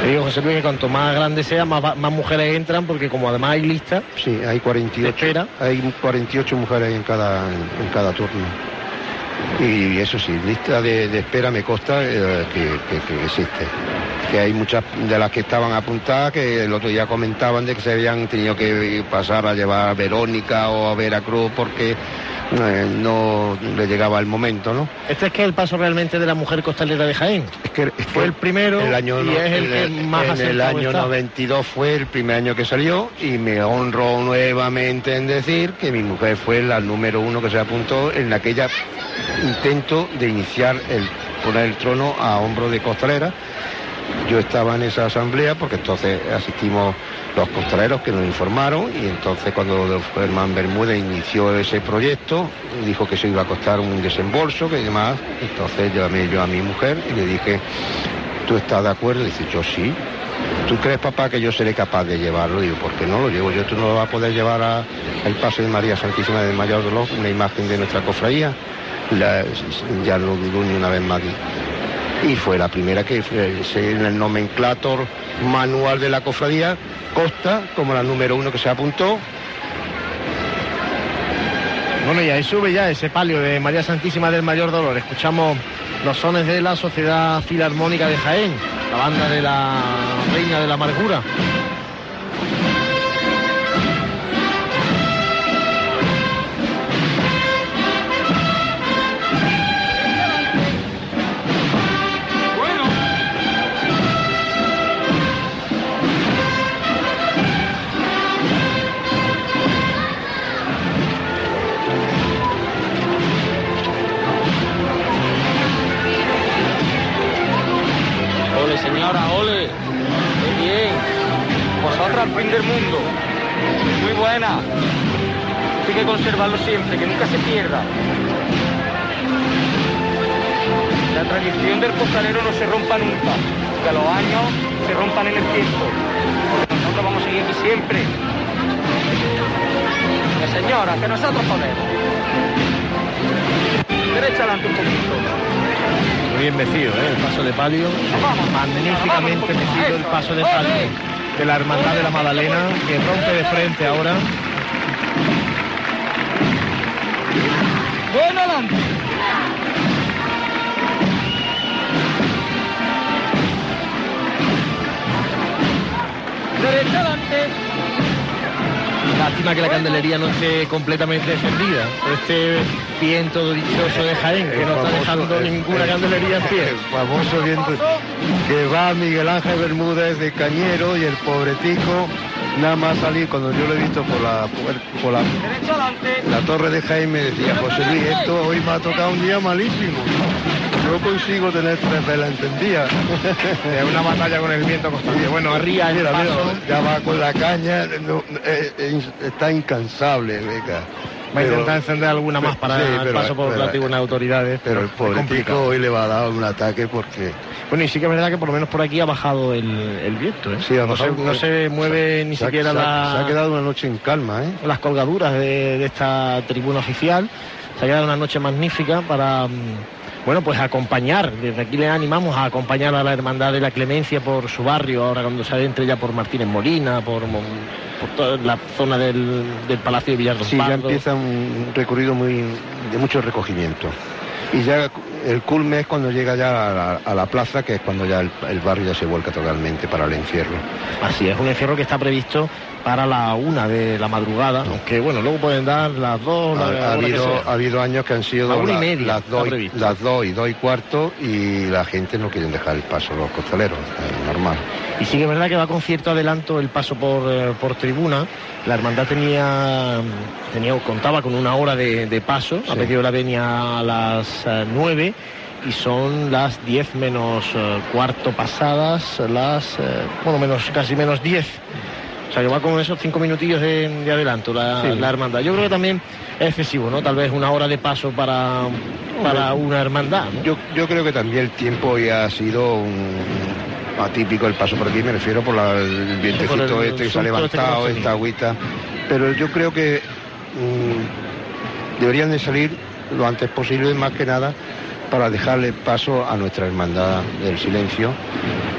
[0.00, 3.28] Te digo, José Luis, que cuanto más grande sea, más, más mujeres entran, porque como
[3.28, 5.46] además hay listas, Sí, hay 48, espera?
[5.60, 8.44] hay 48 mujeres en cada, en cada turno.
[9.60, 13.66] Y eso sí, lista de, de espera me consta eh, que, que- que existe.
[14.30, 17.80] Que hay muchas de las que estaban apuntadas que el otro día comentaban de que
[17.80, 23.56] se habían tenido que pasar a llevar a Verónica o a Veracruz porque eh, no
[23.76, 24.88] le llegaba el momento, ¿no?
[25.08, 27.44] este es que es el paso realmente de la mujer costalera de Jaén.
[27.64, 30.40] Es que, es Fue el primero el año y no- es el en que más
[30.40, 31.02] en el año está.
[31.02, 36.02] 92 fue el primer año que salió y me honro nuevamente en decir que mi
[36.02, 38.68] mujer fue la número uno que se apuntó en aquella
[39.42, 41.08] intento de iniciar el
[41.44, 43.32] poner el trono a hombro de costalera.
[44.30, 46.94] Yo estaba en esa asamblea porque entonces asistimos
[47.36, 52.48] los costaleros que nos informaron y entonces cuando Germán Bermúdez inició ese proyecto
[52.84, 56.60] dijo que se iba a costar un desembolso que demás entonces llamé yo a mi
[56.60, 57.60] mujer y le dije
[58.46, 59.24] ¿tú estás de acuerdo?
[59.24, 59.92] Dice yo sí
[60.68, 62.60] ¿Tú crees, papá, que yo seré capaz de llevarlo?
[62.60, 63.50] Digo, ¿por qué no lo llevo?
[63.50, 64.84] Yo tú no lo vas a poder llevar a
[65.24, 68.52] el paso de María Santísima del Mayor Dolor, una imagen de nuestra cofradía.
[70.04, 71.20] Ya no dudó ni una vez más.
[72.26, 73.22] Y fue la primera que
[73.74, 75.06] en el nomenclator
[75.46, 76.76] manual de la cofradía
[77.12, 79.18] consta como la número uno que se apuntó.
[82.06, 84.96] Bueno, y ahí sube ya ese palio de María Santísima del Mayor Dolor.
[84.96, 85.56] Escuchamos
[86.04, 88.52] los sones de la Sociedad Filarmónica de Jaén,
[88.90, 89.80] la banda de la
[90.34, 91.22] Reina de la Amargura.
[122.14, 122.98] Al fin del mundo.
[124.02, 124.60] Muy buena.
[125.86, 127.82] Hay que conservarlo siempre, que nunca se pierda.
[131.14, 133.34] La tradición del costalero no se rompa nunca.
[133.84, 134.42] Que los años
[134.86, 135.84] se rompan en el tiempo.
[136.50, 137.98] Porque nosotros vamos a seguir aquí siempre.
[140.40, 141.84] Que señora, que nosotros podemos.
[144.14, 145.14] Derecha adelante un poquito.
[146.32, 147.10] Muy bien mecido, ¿eh?
[147.10, 147.88] el paso de palio.
[148.22, 151.13] Vamos, Magníficamente vamos, mecido el paso de palio.
[151.38, 154.14] De la Hermandad de la Magdalena, que rompe de frente ahora.
[158.12, 158.74] Bueno, adelante.
[166.62, 167.36] Derecha adelante.
[169.18, 172.58] Lástima que la candelería no esté completamente encendida este
[173.00, 176.68] viento dichoso de Jaén, que no está dejando ninguna candelería en pie.
[176.68, 177.72] El famoso viento
[178.48, 182.08] que va Miguel Ángel Bermúdez de Cañero y el pobretico
[182.60, 184.46] nada más salir cuando yo lo he visto por la
[185.02, 186.22] por la, Derecha adelante.
[186.30, 189.98] la torre de Jaime decía José Luis esto hoy me ha tocado un día malísimo
[190.86, 192.90] no consigo tener tres velas encendidas
[193.76, 195.26] Es una batalla con el viento constante.
[195.28, 195.90] Bueno, arriba
[196.68, 200.82] ya va con la caña no, eh, eh, está incansable Beca
[201.34, 204.60] Va a intentar encender alguna más para Sí, el paso por la tribuna de autoridades.
[204.62, 205.64] pero el complicado.
[205.64, 207.36] hoy le va a dar un ataque porque
[207.68, 209.98] Bueno, y sí que es verdad que por lo menos por aquí ha bajado el,
[210.02, 210.52] el viento.
[210.52, 210.58] ¿eh?
[210.60, 213.62] Sí, no, se, no se mueve ni se siquiera ha- la- se ha quedado una
[213.62, 214.54] noche en calma ¿eh?
[214.62, 217.28] las colgaduras de, de esta tribuna oficial.
[217.78, 219.86] Se ha quedado una noche magnífica para, mm,
[220.24, 221.32] bueno, pues acompañar.
[221.32, 225.04] Desde aquí le animamos a acompañar a la Hermandad de la Clemencia por su barrio,
[225.04, 229.78] ahora cuando se adentre ya por Martínez Molina, por, por toda la zona del, del
[229.78, 232.44] Palacio de Villar Sí, ya empieza un recorrido muy
[232.90, 233.88] de mucho recogimiento.
[234.54, 234.88] Y ya
[235.26, 238.20] el culme es cuando llega ya a la, a la plaza, que es cuando ya
[238.20, 240.54] el, el barrio ya se vuelca totalmente para el encierro.
[241.02, 242.48] Así es, un encierro que está previsto
[242.84, 246.68] para la una de la madrugada, aunque bueno, luego pueden dar las dos, la Ha,
[246.68, 249.06] ha hora que habido, ha habido años que han sido La una y la- media
[249.06, 252.76] las, dos, y- las dos y dos y cuarto y la gente no quieren dejar
[252.76, 253.80] el paso los costaleros,
[254.34, 254.58] normal.
[254.98, 257.74] Y sí que es verdad que va con cierto adelanto el paso por, eh, por
[257.76, 258.26] tribuna.
[258.66, 260.00] La hermandad tenía,
[260.52, 262.78] tenía contaba con una hora de, de paso, ha Sí.
[262.78, 265.14] pedido la venia a las eh, 9
[265.66, 269.82] y son las 10 menos eh, cuarto pasadas, las, eh,
[270.24, 271.46] bueno, menos, casi menos 10.
[272.30, 274.98] O sea que va con esos cinco minutillos de, de adelanto la, Sí.
[274.98, 275.40] la hermandad.
[275.40, 276.00] Yo creo que también
[276.40, 277.00] es excesivo, ¿no?
[277.00, 278.66] Tal vez una hora de paso para,
[279.22, 280.30] para una hermandad.
[280.32, 280.42] ¿no?
[280.42, 283.24] Yo, yo creo que también el tiempo ya ha sido un,
[284.00, 287.10] atípico el paso por aquí, me refiero por la- el vientecito Por el este que
[287.10, 288.54] se ha levantado, esta agüita.
[289.08, 290.00] Pero yo creo que
[290.54, 292.70] mm, deberían de salir
[293.16, 294.52] lo antes posible, más que nada,
[295.10, 298.12] para dejarle paso a nuestra hermandad del silencio,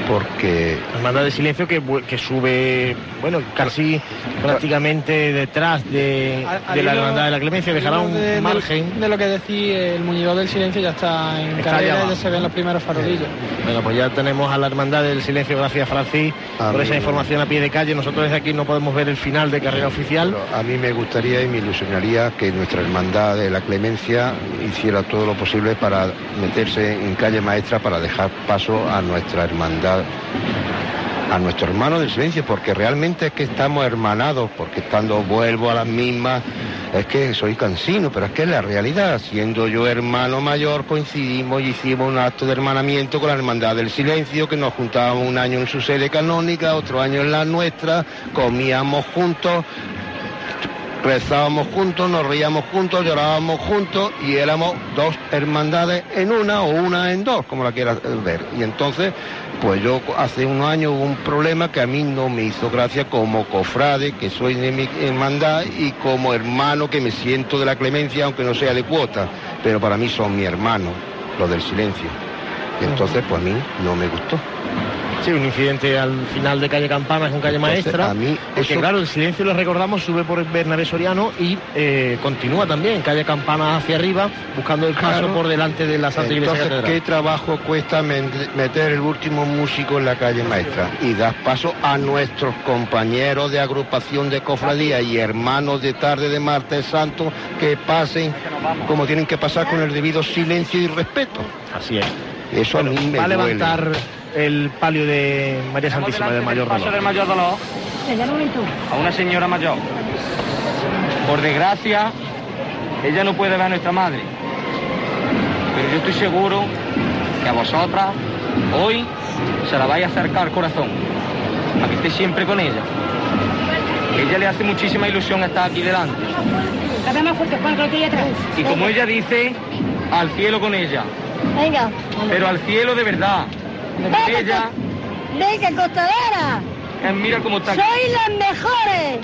[0.08, 4.00] porque Hermandad de Silencio que, que sube, bueno, casi
[4.42, 9.00] prácticamente detrás de, de la Hermandad de la Clemencia, dejará un de- margen.
[9.00, 12.16] De, lo que decís, el muñidor del silencio ya está en Está carrera y ya
[12.16, 13.28] se ven los primeros farolillos.
[13.64, 17.46] Bueno, pues ya tenemos a la Hermandad del Silencio, gracias Francis por esa información a
[17.48, 17.96] pie de calle.
[17.96, 20.36] Nosotros desde aquí no podemos ver el final de carrera oficial.
[20.54, 24.34] A mí me gustaría y me ilusionaría que nuestra hermandad de la clemencia
[24.68, 30.04] hiciera todo lo posible para meterse en calle maestra para dejar paso a nuestra hermandad,
[31.32, 35.76] a nuestro hermano del silencio, porque realmente es que estamos hermanados, porque estando vuelvo a
[35.76, 36.44] las mismas,
[36.94, 39.20] es que soy cansino, pero es que es la realidad.
[39.20, 43.90] Siendo yo hermano mayor, coincidimos y hicimos un acto de hermanamiento con la hermandad del
[43.90, 48.06] silencio, que nos juntábamos un año en su sede canónica, otro año en la nuestra,
[48.34, 49.66] comíamos juntos,
[51.06, 57.14] rezábamos juntos, nos reíamos juntos, llorábamos juntos y éramos dos hermandades en una o una
[57.14, 58.44] en dos, como la quieras ver.
[58.58, 59.14] Y entonces,
[59.62, 63.06] pues yo hace unos años hubo un problema que a mí no me hizo gracia
[63.06, 67.76] como cofrade, que soy de mi hermandad, y como hermano que me siento de la
[67.76, 69.28] clemencia, aunque no sea de cuota,
[69.64, 70.90] pero para mí son mi hermano,
[71.38, 72.10] los del silencio.
[72.82, 73.54] Y entonces, pues a mí
[73.84, 74.40] no me gustó.
[75.26, 78.12] Sí, un incidente al final de calle Campana con calle Entonces, maestra.
[78.12, 82.20] a mí porque eso- claro, el silencio lo recordamos, sube por Bernabé Soriano y eh,
[82.22, 85.34] continúa también calle Campana hacia arriba, buscando el paso Claro.
[85.34, 86.94] por delante de la Santa Iglesia Entonces, Catedral.
[86.94, 90.92] ¿qué trabajo cuesta meter el último músico en la calle maestra?
[91.02, 96.40] Y das paso a nuestros compañeros de agrupación de cofradía y hermanos de tarde de
[96.40, 98.32] martes santo que pasen
[98.88, 101.42] como tienen que pasar con el debido silencio y respeto.
[101.74, 102.06] Así es.
[102.52, 103.92] Eso a mí me Va a levantar
[104.36, 106.94] el palio de María Santísima del Mayor paso Dolor.
[106.94, 107.56] del mayor dolor
[108.92, 109.78] a una señora mayor.
[111.28, 112.12] Por desgracia,
[113.04, 114.20] ella no puede ver a nuestra madre.
[115.76, 116.64] Pero yo estoy seguro
[117.44, 118.08] que a vosotras
[118.80, 119.06] hoy
[119.70, 120.90] se la vais a acercar al corazón.
[121.84, 122.82] A que esté siempre con ella.
[124.18, 126.16] Ella le hace muchísima ilusión estar aquí delante.
[128.58, 129.54] Y como ella dice,
[130.12, 131.04] al cielo con ella.
[131.56, 131.90] Venga.
[132.30, 133.46] Pero al cielo de verdad.
[133.98, 136.62] Venga, Ella, co- venga, costalera.
[137.04, 137.74] eh, mira cómo está.
[137.76, 139.20] Soy las mejores.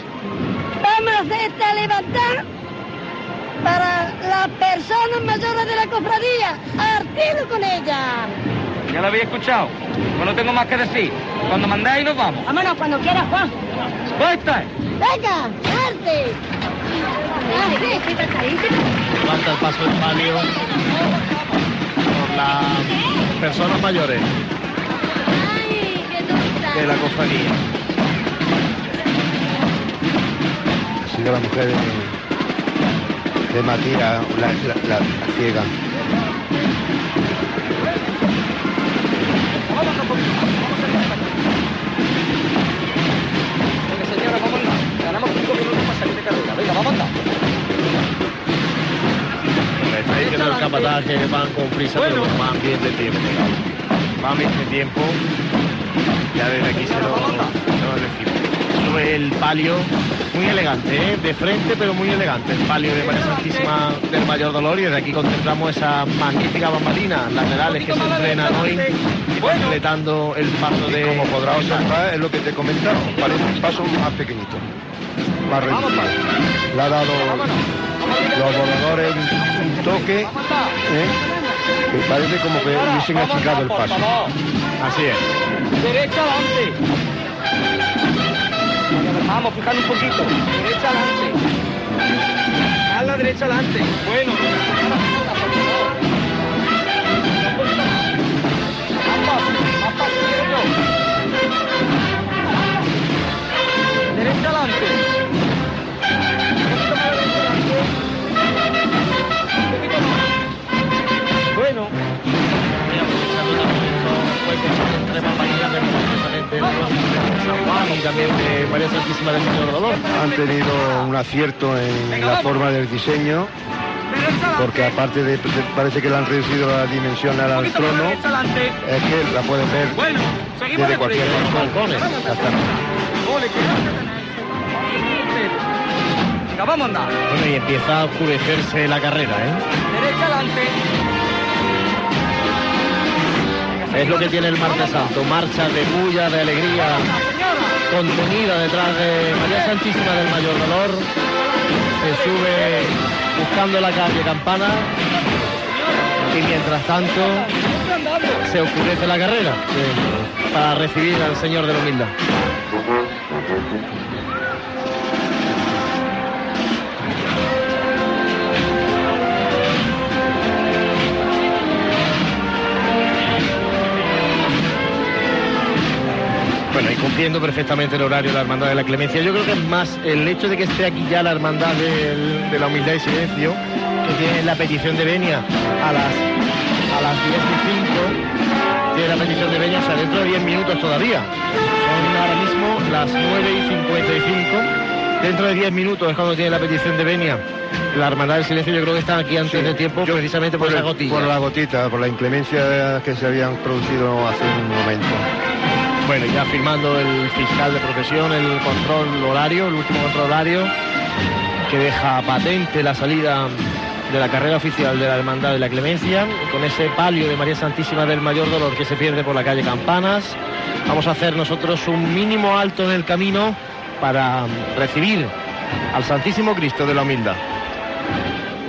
[0.81, 2.45] Vamos a hacer esta levantar
[3.63, 6.57] para las personas mayores de la cofradía.
[6.97, 8.27] Artilo con ella.
[8.93, 9.67] Ya lo había escuchado.
[10.17, 11.11] Pues no tengo más que decir.
[11.49, 12.45] Cuando mandáis nos vamos.
[12.45, 13.51] Vámonos cuando quieras, Juan.
[14.17, 14.63] ¡Puesta!
[14.99, 15.45] Venga,
[15.87, 16.33] arte.
[19.23, 20.33] Levanta el paso del palio
[21.95, 24.19] por las personas mayores
[26.73, 27.51] de la cofradía.
[31.03, 32.11] Ha sido la mujer de,
[33.53, 35.63] de Matías, la, la- la- la ciega.
[43.87, 44.79] Venga, señora, vamos a andar.
[45.03, 46.55] Ganamos cinco minutos para salir de carrera.
[46.55, 47.07] Venga, vamos a andar.
[49.91, 52.37] Me está diciendo el capataz que van con prisa, pero Bueno.
[52.37, 53.19] van bien de tiempo.
[54.21, 55.01] Van bien de tiempo.
[56.35, 59.75] Ya desde aquí se lo, se lo el palio,
[60.33, 61.17] muy elegante, ¿eh?
[61.21, 62.53] de frente, pero muy elegante.
[62.53, 67.29] El palio de María Santísima del Mayor Dolor y desde aquí contemplamos esa magnífica bambalina,
[67.33, 68.79] laterales que se entrenan hoy,
[69.39, 71.07] completando el paso de...
[71.07, 74.57] Como podrá observar, es lo que te he comentado, parece un paso más pequeñito,
[75.49, 76.01] más reducido.
[76.75, 77.13] Le ha dado
[78.39, 81.07] los voladores un, un toque, ¿eh?
[81.91, 83.95] que parece como que hubiesen achicado el paso.
[84.83, 85.50] Así es.
[85.83, 86.73] Derecha adelante.
[89.27, 90.23] Vamos, fijando un poquito.
[90.63, 91.27] Derecha adelante.
[92.97, 93.79] A la derecha adelante.
[94.07, 94.31] Bueno.
[104.17, 105.20] Derecha adelante.
[117.93, 119.95] Y también de María Santísima del Dolor.
[120.21, 123.47] Han tenido un acierto en la forma del diseño,
[124.57, 125.37] porque aparte de,
[125.75, 128.17] parece que le han reducido la dimensión al, al trono, es
[129.03, 130.19] que la pueden ver Bueno,
[130.59, 131.91] desde de cualquier balcón.
[136.65, 140.01] Bueno, y empieza a oscurecerse la carrera, ¿eh?
[140.01, 141.00] Derecha adelante.
[143.95, 146.97] Es lo que tiene el martes santo, marcha de bulla, de alegría,
[147.91, 150.91] contenida detrás de María Santísima del Mayor Dolor.
[152.01, 152.81] Se sube
[153.37, 154.69] buscando la calle Campana
[156.37, 157.21] y mientras tanto
[158.51, 159.53] se oscurece la carrera
[160.53, 162.07] para recibir al Señor de la Humildad.
[176.81, 179.21] Bueno, y cumpliendo perfectamente el horario de la Hermandad de la Clemencia.
[179.21, 182.57] Yo creo que es más el hecho de que esté aquí ya la Hermandad de
[182.59, 183.53] la Humildad y Silencio,
[184.07, 186.11] que tiene la petición de venia a las,
[186.97, 190.41] a las 10 y 5, tiene la petición de venia, o sea, dentro de 10
[190.41, 191.21] minutos todavía.
[191.21, 195.21] Son ahora mismo las 9 y 55.
[195.21, 197.37] Dentro de 10 minutos es cuando tiene la petición de venia.
[197.95, 200.77] La Hermandad del Silencio yo creo que están aquí antes de tiempo precisamente por, esa
[200.79, 201.13] el- gotilla.
[201.13, 205.05] por la gotita, por la inclemencia que se habían producido hace un momento.
[206.07, 210.63] Bueno, ya firmando el fiscal de profesión el control horario, el último control horario,
[211.69, 213.47] que deja patente la salida
[214.11, 217.55] de la carrera oficial de la Hermandad de la Clemencia, con ese palio de María
[217.55, 220.35] Santísima del Mayor Dolor que se pierde por la calle Campanas.
[220.87, 223.55] Vamos a hacer nosotros un mínimo alto en el camino
[224.01, 224.45] para
[224.77, 225.25] recibir
[225.93, 227.50] al Santísimo Cristo de la Humildad.